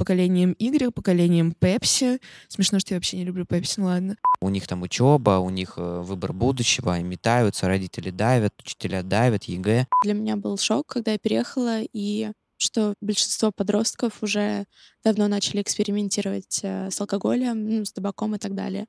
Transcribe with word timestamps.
поколением 0.00 0.56
Y, 0.58 0.90
поколением 0.92 1.52
Пепси. 1.52 2.20
Смешно, 2.48 2.78
что 2.78 2.94
я 2.94 2.96
вообще 2.96 3.18
не 3.18 3.24
люблю 3.24 3.44
Пепси, 3.44 3.80
ну 3.80 3.84
ладно. 3.84 4.16
У 4.40 4.48
них 4.48 4.66
там 4.66 4.80
учеба, 4.80 5.40
у 5.40 5.50
них 5.50 5.74
э, 5.76 6.00
выбор 6.00 6.32
будущего, 6.32 6.94
они 6.94 7.04
метаются, 7.04 7.68
родители 7.68 8.08
давят, 8.08 8.54
учителя 8.58 9.02
давят, 9.02 9.44
ЕГЭ. 9.44 9.86
Для 10.02 10.14
меня 10.14 10.36
был 10.36 10.56
шок, 10.56 10.86
когда 10.86 11.12
я 11.12 11.18
переехала, 11.18 11.80
и 11.92 12.30
что 12.56 12.94
большинство 13.02 13.52
подростков 13.54 14.22
уже 14.22 14.64
давно 15.04 15.28
начали 15.28 15.60
экспериментировать 15.60 16.60
э, 16.62 16.90
с 16.90 16.98
алкоголем, 16.98 17.68
ну, 17.68 17.84
с 17.84 17.92
табаком 17.92 18.34
и 18.36 18.38
так 18.38 18.54
далее. 18.54 18.86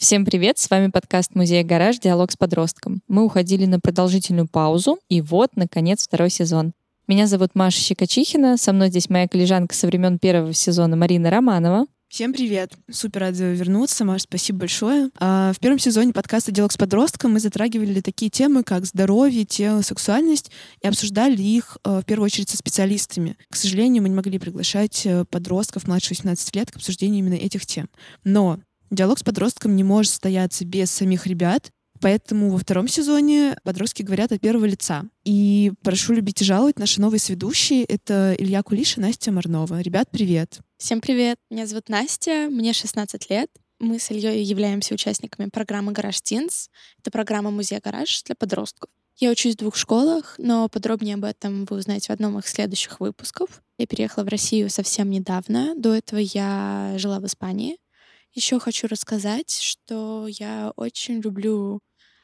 Всем 0.00 0.24
привет! 0.24 0.58
С 0.58 0.70
вами 0.70 0.90
подкаст 0.90 1.34
Музея 1.34 1.62
Гараж 1.62 1.98
«Диалог 1.98 2.32
с 2.32 2.36
подростком». 2.36 3.02
Мы 3.06 3.22
уходили 3.22 3.66
на 3.66 3.80
продолжительную 3.80 4.48
паузу, 4.48 4.98
и 5.10 5.20
вот, 5.20 5.50
наконец, 5.56 6.06
второй 6.06 6.30
сезон. 6.30 6.72
Меня 7.06 7.26
зовут 7.26 7.50
Маша 7.52 7.78
Щекочихина, 7.82 8.56
со 8.56 8.72
мной 8.72 8.88
здесь 8.88 9.10
моя 9.10 9.28
коллежанка 9.28 9.74
со 9.74 9.86
времен 9.86 10.18
первого 10.18 10.54
сезона 10.54 10.96
Марина 10.96 11.28
Романова. 11.28 11.84
Всем 12.08 12.32
привет! 12.32 12.72
Супер 12.90 13.20
рада 13.20 13.52
вернуться. 13.52 14.06
Маш, 14.06 14.22
спасибо 14.22 14.60
большое. 14.60 15.10
А, 15.18 15.52
в 15.52 15.60
первом 15.60 15.78
сезоне 15.78 16.14
подкаста 16.14 16.50
«Диалог 16.50 16.72
с 16.72 16.78
подростком» 16.78 17.34
мы 17.34 17.38
затрагивали 17.38 18.00
такие 18.00 18.30
темы, 18.30 18.64
как 18.64 18.86
здоровье, 18.86 19.44
тело, 19.44 19.82
сексуальность, 19.82 20.50
и 20.80 20.88
обсуждали 20.88 21.42
их 21.42 21.76
а, 21.84 22.00
в 22.00 22.06
первую 22.06 22.24
очередь 22.24 22.48
со 22.48 22.56
специалистами. 22.56 23.36
К 23.50 23.54
сожалению, 23.54 24.02
мы 24.02 24.08
не 24.08 24.14
могли 24.14 24.38
приглашать 24.38 25.04
э, 25.04 25.26
подростков 25.26 25.86
младше 25.86 26.14
18 26.14 26.56
лет 26.56 26.70
к 26.70 26.76
обсуждению 26.76 27.18
именно 27.18 27.34
этих 27.34 27.66
тем. 27.66 27.90
Но 28.24 28.60
Диалог 28.90 29.18
с 29.20 29.22
подростком 29.22 29.76
не 29.76 29.84
может 29.84 30.10
состояться 30.10 30.64
без 30.64 30.90
самих 30.90 31.26
ребят, 31.26 31.70
Поэтому 32.00 32.50
во 32.50 32.56
втором 32.56 32.88
сезоне 32.88 33.58
подростки 33.62 34.02
говорят 34.02 34.32
от 34.32 34.40
первого 34.40 34.64
лица. 34.64 35.04
И 35.24 35.72
прошу 35.82 36.14
любить 36.14 36.40
и 36.40 36.44
жаловать 36.46 36.78
наши 36.78 36.98
новые 36.98 37.20
сведущие. 37.20 37.84
Это 37.84 38.34
Илья 38.38 38.62
Кулиш 38.62 38.96
и 38.96 39.00
Настя 39.00 39.32
Марнова. 39.32 39.80
Ребят, 39.82 40.10
привет. 40.10 40.60
Всем 40.78 41.02
привет. 41.02 41.36
Меня 41.50 41.66
зовут 41.66 41.90
Настя, 41.90 42.48
мне 42.50 42.72
16 42.72 43.28
лет. 43.28 43.50
Мы 43.80 43.98
с 43.98 44.10
Ильей 44.10 44.42
являемся 44.42 44.94
участниками 44.94 45.50
программы 45.50 45.92
«Гараж 45.92 46.20
Тинс». 46.22 46.70
Это 47.00 47.10
программа 47.10 47.50
«Музей 47.50 47.80
Гараж» 47.84 48.22
для 48.22 48.34
подростков. 48.34 48.90
Я 49.16 49.30
учусь 49.30 49.54
в 49.54 49.58
двух 49.58 49.76
школах, 49.76 50.36
но 50.38 50.68
подробнее 50.70 51.16
об 51.16 51.24
этом 51.24 51.66
вы 51.66 51.76
узнаете 51.76 52.06
в 52.06 52.10
одном 52.10 52.38
из 52.38 52.46
следующих 52.46 53.00
выпусков. 53.00 53.62
Я 53.76 53.86
переехала 53.86 54.24
в 54.24 54.28
Россию 54.28 54.70
совсем 54.70 55.10
недавно. 55.10 55.74
До 55.76 55.94
этого 55.94 56.18
я 56.18 56.94
жила 56.96 57.20
в 57.20 57.26
Испании. 57.26 57.76
Еще 58.32 58.60
хочу 58.60 58.86
рассказать, 58.86 59.50
что 59.50 60.26
я 60.28 60.72
очень 60.76 61.20
люблю 61.20 61.80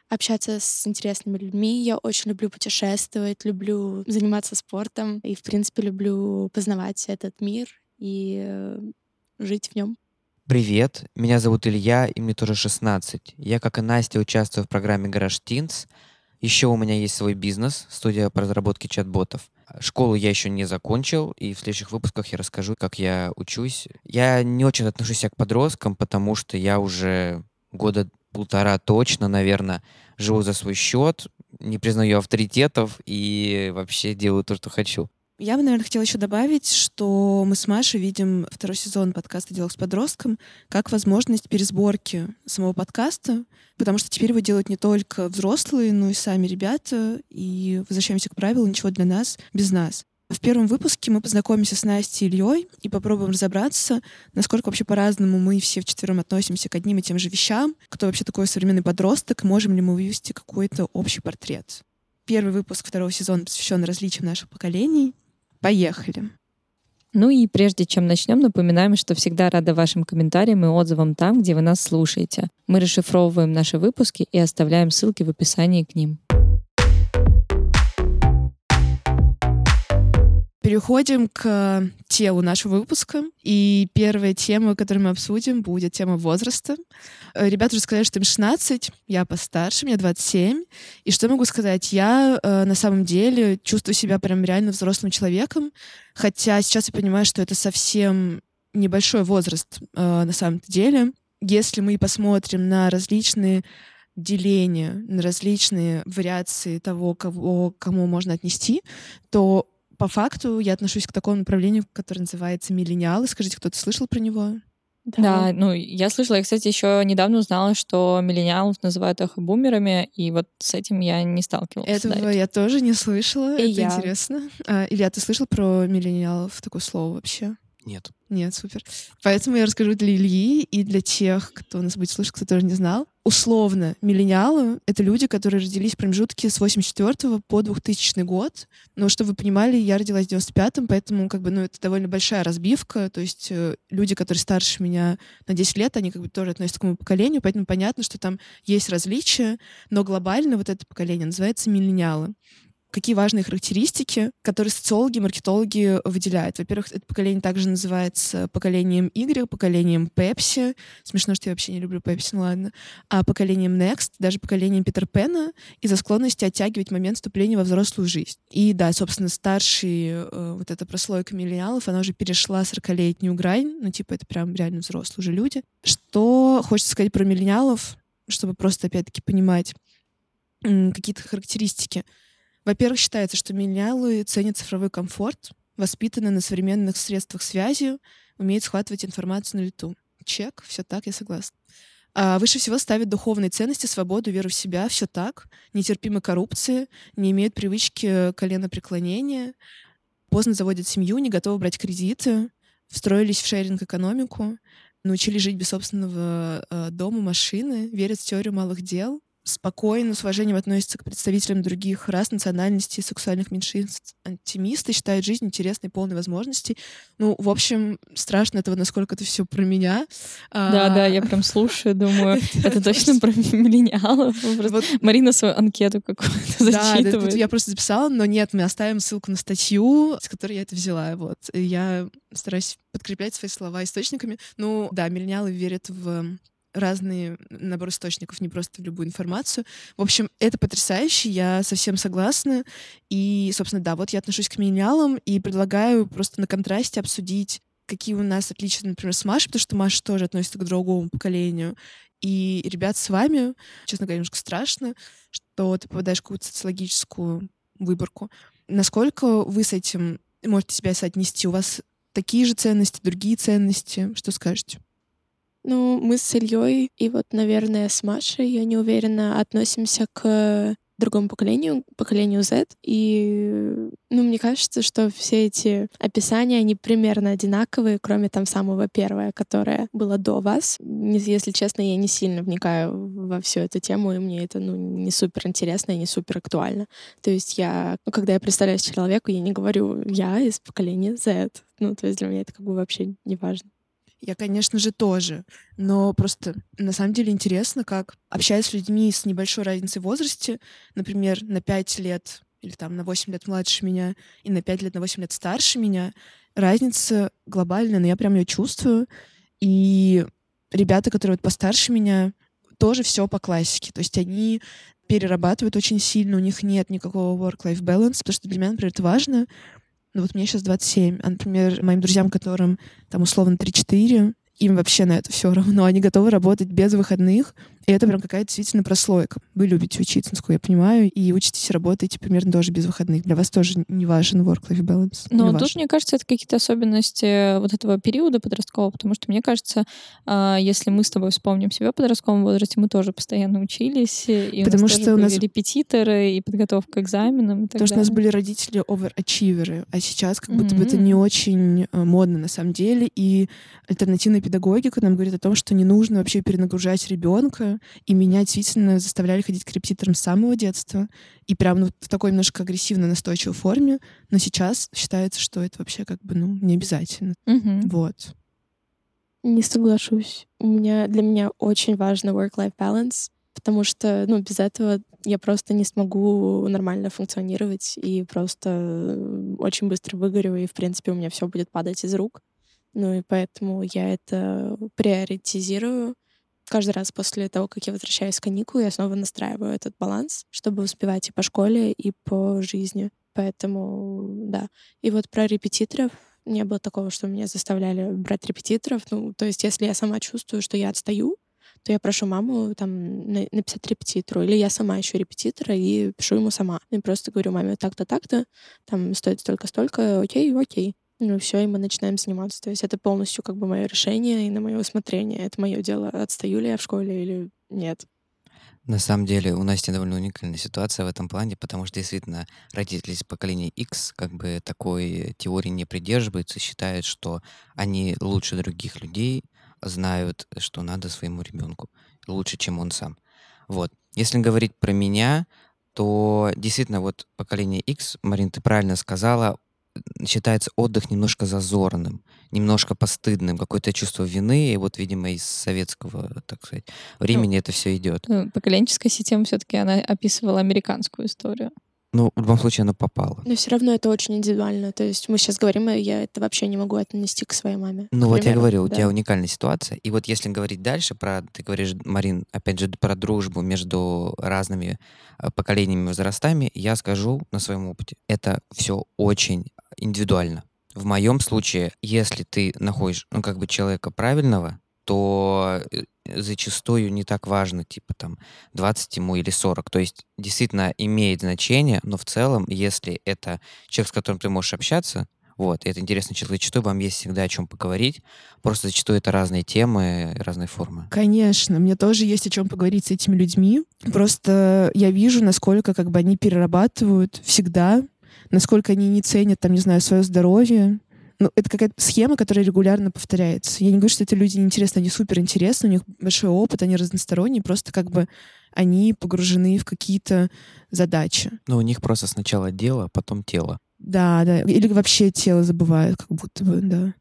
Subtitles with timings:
[0.08, 1.82] общаться с интересными людьми.
[1.82, 8.44] Я очень люблю путешествовать, люблю заниматься спортом и, в принципе, люблю познавать этот мир и
[8.46, 8.78] э,
[9.38, 9.96] жить в нем.
[10.46, 13.34] Привет, меня зовут Илья, и мне тоже 16.
[13.36, 15.88] Я, как и Настя, участвую в программе Garage Teens.
[16.40, 19.50] Еще у меня есть свой бизнес, студия по разработке чат-ботов.
[19.80, 23.88] Школу я еще не закончил, и в следующих выпусках я расскажу, как я учусь.
[24.04, 27.42] Я не очень отношусь к подросткам, потому что я уже
[27.72, 29.82] года полтора точно, наверное,
[30.18, 31.26] живу за свой счет,
[31.58, 35.08] не признаю авторитетов и вообще делаю то, что хочу.
[35.38, 39.70] Я бы, наверное, хотела еще добавить, что мы с Машей видим второй сезон подкаста «Диалог
[39.70, 40.38] с подростком»
[40.70, 43.44] как возможность пересборки самого подкаста,
[43.76, 48.34] потому что теперь его делают не только взрослые, но и сами ребята, и возвращаемся к
[48.34, 50.06] правилу «ничего для нас без нас».
[50.30, 54.00] В первом выпуске мы познакомимся с Настей и Ильей и попробуем разобраться,
[54.32, 58.24] насколько вообще по-разному мы все вчетвером относимся к одним и тем же вещам, кто вообще
[58.24, 61.82] такой современный подросток, можем ли мы вывести какой-то общий портрет.
[62.24, 65.14] Первый выпуск второго сезона посвящен различиям наших поколений—
[65.60, 66.30] Поехали.
[67.12, 71.54] Ну и прежде чем начнем, напоминаем, что всегда рада вашим комментариям и отзывам там, где
[71.54, 72.48] вы нас слушаете.
[72.66, 76.18] Мы расшифровываем наши выпуски и оставляем ссылки в описании к ним.
[80.66, 83.22] Переходим к телу нашего выпуска.
[83.44, 86.74] И первая тема, которую мы обсудим, будет тема возраста.
[87.34, 90.64] Э, ребята уже сказали, что им 16, я постарше, мне 27.
[91.04, 91.92] И что могу сказать?
[91.92, 95.70] Я э, на самом деле чувствую себя прям реально взрослым человеком,
[96.14, 98.42] хотя сейчас я понимаю, что это совсем
[98.74, 101.12] небольшой возраст э, на самом деле.
[101.40, 103.62] Если мы посмотрим на различные
[104.16, 108.82] деления, на различные вариации того, кого, кому можно отнести,
[109.30, 113.26] то по факту я отношусь к такому направлению, которое называется миллениалы.
[113.26, 114.54] Скажите, кто-то слышал про него?
[115.06, 115.22] Да.
[115.22, 120.48] да, ну я слышала, я, кстати, еще недавно узнала, что миллениалов называют эхобумерами, и вот
[120.58, 121.88] с этим я не сталкивалась.
[121.88, 123.56] Этого да, я тоже не слышала.
[123.56, 123.86] И Это я.
[123.86, 124.50] интересно.
[124.66, 127.56] А, Илья, ты слышал про миллениалов такое слово вообще?
[127.84, 128.10] Нет.
[128.28, 128.82] Нет, супер.
[129.22, 132.74] Поэтому я расскажу для Ильи и для тех, кто нас будет слушать, кто тоже не
[132.74, 133.06] знал.
[133.24, 138.68] Условно, миллениалы— это люди, которые родились в промежутке с 84 по 2000 год.
[138.96, 142.42] Но, чтобы вы понимали, я родилась в 95-м, поэтому как бы, ну, это довольно большая
[142.42, 143.10] разбивка.
[143.10, 146.80] То есть э, люди, которые старше меня на 10 лет, они как бы тоже относятся
[146.80, 149.58] к моему поколению, поэтому понятно, что там есть различия,
[149.90, 152.34] но глобально вот это поколение называется миллениалы
[152.96, 156.56] какие важные характеристики, которые социологи, маркетологи выделяют.
[156.56, 160.74] Во-первых, это поколение также называется поколением Y, поколением Pepsi.
[161.02, 162.72] Смешно, что я вообще не люблю Pepsi, ну ладно.
[163.10, 165.52] А поколением Next, даже поколением Питер Пена
[165.82, 168.38] из-за склонности оттягивать момент вступления во взрослую жизнь.
[168.50, 173.90] И да, собственно, старший э, вот эта прослойка миллениалов, она уже перешла 40-летнюю грань, ну
[173.90, 175.60] типа это прям реально взрослые уже люди.
[175.84, 179.74] Что хочется сказать про миллениалов, чтобы просто опять-таки понимать
[180.62, 182.02] какие-то характеристики.
[182.66, 187.98] Во-первых, считается, что миллениалы ценят цифровой комфорт, воспитаны на современных средствах связи,
[188.38, 189.96] умеют схватывать информацию на лету.
[190.24, 191.56] Чек, все так, я согласна.
[192.12, 197.30] А выше всего ставят духовные ценности, свободу, веру в себя, все так, нетерпимы коррупции, не
[197.30, 199.54] имеют привычки коленопреклонения,
[200.28, 202.50] поздно заводят семью, не готовы брать кредиты,
[202.88, 204.58] встроились в шеринг-экономику,
[205.04, 210.56] научились жить без собственного э, дома, машины, верят в теорию малых дел, спокойно, с уважением
[210.56, 214.14] относятся к представителям других рас, национальностей, сексуальных меньшинств.
[214.24, 216.76] Антимисты считают жизнь интересной, полной возможностей.
[217.18, 220.06] Ну, в общем, страшно этого, насколько это все про меня.
[220.52, 224.36] Да, да, я прям слушаю, думаю, это точно про миллениалов.
[225.00, 227.30] Марина свою анкету какую-то зачитывает.
[227.30, 230.74] Да, я просто записала, но нет, мы оставим ссылку на статью, с которой я это
[230.74, 231.14] взяла.
[231.14, 231.38] Вот.
[231.52, 234.38] Я стараюсь подкреплять свои слова источниками.
[234.56, 236.36] Ну, да, миллениалы верят в
[236.76, 239.64] разные набор источников, не просто любую информацию.
[239.96, 242.64] В общем, это потрясающе, я совсем согласна.
[243.10, 248.14] И, собственно, да, вот я отношусь к миллениалам и предлагаю просто на контрасте обсудить, какие
[248.14, 251.76] у нас отличия, например, с Машей, потому что Маша тоже относится к другому поколению.
[252.20, 253.54] И, ребят, с вами,
[253.86, 254.94] честно говоря, немножко страшно,
[255.30, 258.30] что ты попадаешь в какую-то социологическую выборку.
[258.68, 261.46] Насколько вы с этим можете себя соотнести?
[261.46, 261.82] У вас
[262.12, 264.12] такие же ценности, другие ценности?
[264.14, 264.80] Что скажете?
[265.68, 271.28] Ну, мы с Ильей и вот, наверное, с Машей, я не уверена, относимся к другому
[271.28, 272.66] поколению, поколению Z.
[272.84, 279.32] И, ну, мне кажется, что все эти описания, они примерно одинаковые, кроме там самого первого,
[279.34, 280.78] которое было до вас.
[280.80, 285.10] Если честно, я не сильно вникаю во всю эту тему, и мне это, ну, не
[285.10, 286.86] супер интересно и не супер актуально.
[287.22, 291.50] То есть я, ну, когда я представляюсь человеку, я не говорю «я из поколения Z».
[291.80, 293.68] Ну, то есть для меня это как бы вообще не важно.
[294.26, 295.44] Я, конечно же, тоже.
[295.76, 300.58] Но просто на самом деле интересно, как общаясь с людьми с небольшой разницей в возрасте,
[300.96, 304.94] например, на 5 лет или там на 8 лет младше меня и на 5 лет,
[304.94, 306.12] на 8 лет старше меня,
[306.56, 309.06] разница глобальная, но я прям ее чувствую.
[309.60, 310.26] И
[310.72, 312.32] ребята, которые вот постарше меня,
[312.78, 313.92] тоже все по классике.
[313.92, 314.60] То есть они
[315.06, 319.04] перерабатывают очень сильно, у них нет никакого work-life balance, потому что для меня, например, это
[319.04, 319.46] важно.
[320.16, 322.78] Ну вот мне сейчас 27, а, например, моим друзьям, которым
[323.10, 325.84] там условно 3-4, им вообще на это все равно.
[325.84, 327.54] Они готовы работать без выходных,
[327.86, 329.40] и это прям какая-то действительно прослойка.
[329.54, 333.22] Вы любите учиться, насколько я понимаю, и учитесь работаете примерно тоже без выходных.
[333.22, 335.28] Для вас тоже не важен work-life balance.
[335.30, 335.80] Но тут, важен.
[335.80, 339.84] мне кажется, это какие-то особенности вот этого периода подросткового, потому что, мне кажется,
[340.24, 344.64] а, если мы с тобой вспомним себя в подростковом возрасте, мы тоже постоянно учились, и
[344.64, 347.86] потому у нас что у нас репетиторы, и подготовка к экзаменам, и Потому далее.
[347.86, 350.78] что у нас были родители оверачиверы, а сейчас как будто mm-hmm.
[350.78, 353.48] бы это не очень э, модно на самом деле, и
[353.88, 357.75] альтернативная педагогика нам говорит о том, что не нужно вообще перенагружать ребенка,
[358.06, 361.08] и меня действительно заставляли ходить к репетиторам с самого детства,
[361.46, 363.98] и прям ну, в такой немножко агрессивно настойчивой форме,
[364.30, 367.34] но сейчас считается, что это вообще как бы, ну, не обязательно.
[367.46, 367.88] Угу.
[367.88, 368.34] Вот.
[369.42, 370.46] Не соглашусь.
[370.58, 375.74] У меня, для меня очень важно work-life balance, потому что, ну, без этого я просто
[375.74, 381.30] не смогу нормально функционировать и просто э, очень быстро выгорю, и, в принципе, у меня
[381.30, 382.40] все будет падать из рук.
[382.96, 386.14] Ну и поэтому я это приоритизирую
[386.70, 390.82] каждый раз после того, как я возвращаюсь с каникул, я снова настраиваю этот баланс, чтобы
[390.84, 393.10] успевать и по школе, и по жизни.
[393.34, 394.68] Поэтому, да.
[395.02, 396.10] И вот про репетиторов
[396.46, 399.02] не было такого, что меня заставляли брать репетиторов.
[399.10, 401.36] Ну, то есть, если я сама чувствую, что я отстаю,
[401.82, 406.50] то я прошу маму там написать репетитору, или я сама ищу репетитора и пишу ему
[406.50, 406.80] сама.
[406.90, 408.44] И просто говорю маме так-то, так-то,
[408.86, 410.94] там стоит столько-столько, окей, окей.
[411.18, 412.60] Ну все, и мы начинаем заниматься.
[412.60, 415.38] То есть это полностью как бы мое решение и на мое усмотрение.
[415.40, 418.06] Это мое дело, отстаю ли я в школе или нет.
[418.84, 423.12] На самом деле у Насти довольно уникальная ситуация в этом плане, потому что действительно родители
[423.12, 427.42] из поколения X как бы такой теории не придерживаются, считают, что
[427.74, 429.42] они лучше других людей
[429.82, 431.90] знают, что надо своему ребенку,
[432.28, 433.18] лучше, чем он сам.
[433.66, 433.92] Вот.
[434.14, 435.46] Если говорить про меня,
[435.92, 439.58] то действительно вот поколение X, Марин, ты правильно сказала,
[440.26, 446.64] считается отдых немножко зазорным, немножко постыдным, какое-то чувство вины, и вот, видимо, из советского, так
[446.64, 446.86] сказать,
[447.18, 448.24] времени ну, это все идет.
[448.28, 451.70] Ну, поколенческая система все-таки она описывала американскую историю.
[452.16, 453.42] Ну, в любом случае, она попала.
[453.44, 454.90] Но все равно это очень индивидуально.
[454.92, 458.08] То есть мы сейчас говорим, и я это вообще не могу отнести к своей маме.
[458.10, 458.96] Ну, вот я говорю, у да.
[458.96, 459.98] тебя уникальная ситуация.
[459.98, 464.98] И вот если говорить дальше про, ты говоришь, Марин, опять же, про дружбу между разными
[465.38, 468.16] э, поколениями, возрастами, я скажу на своем опыте.
[468.28, 470.64] Это все очень индивидуально.
[470.94, 476.02] В моем случае, если ты находишь, ну, как бы человека правильного, то э,
[476.34, 478.38] зачастую не так важно, типа там
[478.74, 479.88] 20 ему или 40.
[479.88, 484.74] То есть действительно имеет значение, но в целом, если это человек, с которым ты можешь
[484.74, 488.20] общаться, вот, это интересный человек, зачастую вам есть всегда о чем поговорить,
[488.62, 491.06] просто зачастую это разные темы, разные формы.
[491.10, 496.10] Конечно, мне тоже есть о чем поговорить с этими людьми, просто я вижу, насколько как
[496.10, 498.02] бы они перерабатывают всегда
[498.50, 500.98] насколько они не ценят, там, не знаю, свое здоровье.
[501.38, 503.84] Ну, это какая-то схема, которая регулярно повторяется.
[503.84, 506.96] Я не говорю, что эти люди неинтересны, они супер интересны, у них большой опыт, они
[506.96, 508.26] разносторонние, просто как бы
[508.72, 510.50] они погружены в какие-то
[510.90, 511.50] задачи.
[511.66, 513.78] Ну, у них просто сначала дело, потом тело.
[513.98, 514.60] Да, да.
[514.60, 517.14] Или вообще тело забывают, как будто бы, да.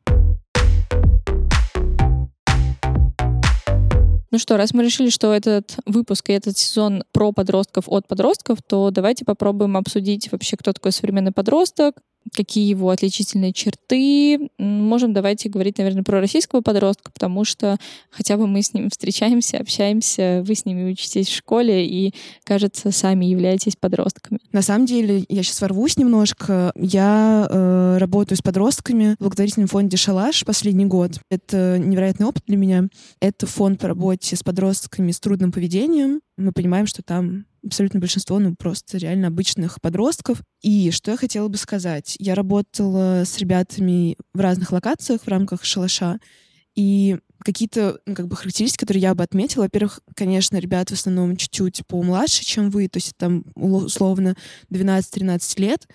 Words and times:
Ну 4.32 4.40
что, 4.40 4.58
раз 4.58 4.74
мы 4.74 4.84
решили, 4.84 5.10
что 5.10 5.34
этот 5.34 5.78
выпуск 5.86 6.30
и 6.30 6.34
этот 6.34 6.58
сезон 6.58 7.04
про 7.12 7.32
подростков 7.32 7.86
от 7.88 8.08
подростков, 8.08 8.60
то 8.68 8.90
давайте 8.92 9.24
попробуем 9.24 9.78
обсудить 9.78 10.32
вообще, 10.32 10.58
кто 10.58 10.74
такой 10.74 10.92
современный 10.92 11.32
подросток, 11.32 11.96
какие 12.34 12.68
его 12.68 12.90
отличительные 12.90 13.54
черты. 13.54 14.50
Можем 14.58 15.14
давайте 15.14 15.50
говорить, 15.50 15.78
наверное, 15.78 16.04
про 16.04 16.20
российского 16.20 16.62
подростка, 16.62 17.12
потому 17.12 17.46
что 17.46 17.78
хотя 18.10 18.38
бы 18.38 18.48
мы 18.48 18.62
с 18.62 18.74
ним 18.74 18.90
встречаемся, 18.90 19.58
общаемся, 19.58 20.44
вы 20.46 20.56
с 20.56 20.66
ними 20.66 20.92
учитесь 20.92 21.28
в 21.28 21.36
школе 21.36 21.86
и, 21.86 22.14
кажется, 22.44 22.92
сами 22.92 23.26
являетесь 23.26 23.76
подростками. 23.76 24.40
На 24.52 24.62
самом 24.62 24.86
деле, 24.86 25.24
я 25.30 25.44
сейчас 25.44 25.62
ворвусь 25.62 25.98
немножко. 25.98 26.72
Я 26.76 27.48
э, 27.50 27.98
работаю 27.98 28.38
с 28.38 28.42
подростками 28.42 29.16
в 29.16 29.24
благотворительном 29.24 29.68
фонде 29.68 29.98
«Шалаш» 29.98 30.46
последний 30.46 30.86
год. 30.86 31.20
Это 31.30 31.78
невероятный 31.80 32.28
опыт 32.28 32.44
для 32.48 32.58
меня. 32.58 32.88
Это 33.20 33.46
фонд 33.46 33.80
по 33.80 33.88
работе 33.88 34.36
с 34.36 34.44
подростками 34.44 35.12
с 35.12 35.20
трудным 35.20 35.52
поведением. 35.52 36.22
Мы 36.38 36.52
понимаем, 36.52 36.86
что 36.86 37.02
там 37.02 37.46
абсолютно 37.66 38.00
большинство, 38.00 38.40
ну, 38.40 38.56
просто 38.56 38.98
реально 38.98 39.28
обычных 39.28 39.82
подростков. 39.82 40.42
И 40.62 40.92
что 40.92 41.12
я 41.12 41.18
хотела 41.18 41.48
бы 41.48 41.58
сказать? 41.58 42.16
Я 42.20 42.36
работала 42.36 43.24
с 43.26 43.38
ребятами 43.38 44.18
в 44.34 44.40
разных 44.40 44.72
локациях 44.72 45.22
в 45.22 45.28
рамках 45.28 45.64
шалаша, 45.64 46.20
и 46.76 47.18
какие-то 47.40 48.00
ну, 48.06 48.16
как 48.16 48.28
бы 48.28 48.36
характеристики, 48.36 48.82
которые 48.82 49.02
я 49.02 49.16
бы 49.16 49.24
отметила. 49.24 49.64
Во-первых, 49.64 50.02
конечно, 50.16 50.58
ребята 50.58 50.96
в 50.96 51.00
основном 51.00 51.38
чуть-чуть 51.38 51.84
помладше, 51.88 52.44
чем 52.44 52.70
вы, 52.70 52.88
то 52.88 52.98
есть 52.98 53.16
там 53.18 53.46
условно 53.56 54.36
12-13 54.72 55.62
лет. 55.62 55.88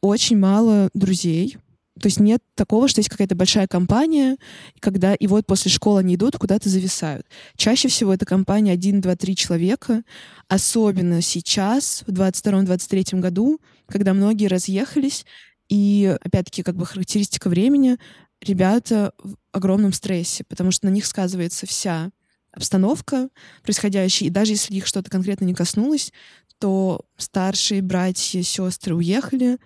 Очень 0.00 0.38
мало 0.38 0.90
друзей, 0.94 1.56
то 2.00 2.06
есть 2.06 2.18
нет 2.18 2.42
такого, 2.54 2.88
что 2.88 2.98
есть 3.00 3.08
какая-то 3.08 3.36
большая 3.36 3.68
компания, 3.68 4.36
когда 4.80 5.14
и 5.14 5.26
вот 5.26 5.46
после 5.46 5.70
школы 5.70 6.00
они 6.00 6.16
идут, 6.16 6.36
куда-то 6.36 6.68
зависают. 6.68 7.26
Чаще 7.56 7.88
всего 7.88 8.12
это 8.12 8.26
компания 8.26 8.72
1, 8.72 9.00
2, 9.00 9.16
3 9.16 9.36
человека, 9.36 10.02
особенно 10.48 11.22
сейчас, 11.22 12.02
в 12.06 12.12
22-23 12.12 13.20
году, 13.20 13.60
когда 13.86 14.12
многие 14.12 14.46
разъехались, 14.46 15.24
и, 15.68 16.16
опять-таки, 16.20 16.62
как 16.62 16.76
бы 16.76 16.84
характеристика 16.84 17.48
времени, 17.48 17.96
ребята 18.40 19.12
в 19.22 19.36
огромном 19.52 19.92
стрессе, 19.92 20.44
потому 20.44 20.72
что 20.72 20.86
на 20.86 20.90
них 20.90 21.06
сказывается 21.06 21.66
вся 21.66 22.10
обстановка 22.52 23.28
происходящая, 23.62 24.28
и 24.28 24.32
даже 24.32 24.52
если 24.52 24.74
их 24.74 24.86
что-то 24.86 25.10
конкретно 25.10 25.44
не 25.44 25.54
коснулось, 25.54 26.12
то 26.58 27.04
старшие 27.16 27.82
братья, 27.82 28.42
сестры 28.42 28.94
уехали, 28.94 29.58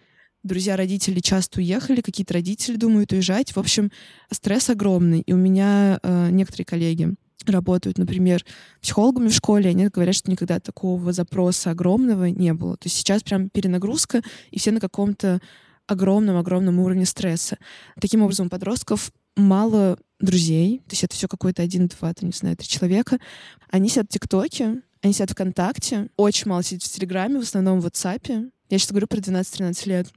друзья 0.49 0.76
родители 0.76 1.21
часто 1.21 1.61
уехали, 1.61 2.00
какие-то 2.00 2.35
родители 2.35 2.76
думают 2.76 3.12
уезжать. 3.12 3.55
В 3.55 3.59
общем, 3.59 3.93
стресс 4.33 4.71
огромный. 4.71 5.21
И 5.21 5.33
у 5.33 5.37
меня 5.37 6.00
э, 6.02 6.31
некоторые 6.31 6.67
коллеги 6.67 7.14
работают, 7.47 7.99
например, 7.99 8.45
психологами 8.83 9.28
в 9.28 9.35
школе, 9.35 9.71
они 9.71 9.88
говорят, 9.88 10.14
что 10.14 10.31
никогда 10.31 10.61
такого 10.61 11.12
запроса 11.12 11.71
огромного 11.71 12.26
не 12.26 12.52
было. 12.52 12.76
То 12.76 12.87
есть 12.87 12.97
сейчас 12.97 13.23
прям 13.23 13.49
перенагрузка, 13.49 14.23
и 14.50 14.59
все 14.59 14.71
на 14.71 14.81
каком-то 14.81 15.40
огромном-огромном 15.87 16.78
уровне 16.81 17.07
стресса. 17.07 17.59
Таким 18.00 18.23
образом, 18.23 18.47
у 18.47 18.50
подростков 18.50 19.12
мало 19.37 19.99
друзей, 20.21 20.78
то 20.81 20.93
есть 20.93 21.05
это 21.05 21.14
все 21.14 21.28
какой-то 21.28 21.62
один, 21.62 21.87
два, 21.87 22.12
там, 22.12 22.28
не 22.28 22.37
знаю, 22.37 22.57
три 22.57 22.67
человека. 22.67 23.19
Они 23.71 23.88
сидят 23.88 24.07
в 24.07 24.12
ТикТоке, 24.12 24.83
они 25.00 25.12
сидят 25.12 25.31
ВКонтакте, 25.31 26.09
очень 26.17 26.49
мало 26.49 26.62
сидят 26.62 26.83
в 26.83 26.93
Телеграме, 26.93 27.38
в 27.38 27.43
основном 27.43 27.81
в 27.81 27.87
WhatsApp. 27.87 28.50
Я 28.69 28.78
сейчас 28.78 28.90
говорю 28.90 29.07
про 29.07 29.19
12-13 29.19 29.88
лет. 29.88 30.09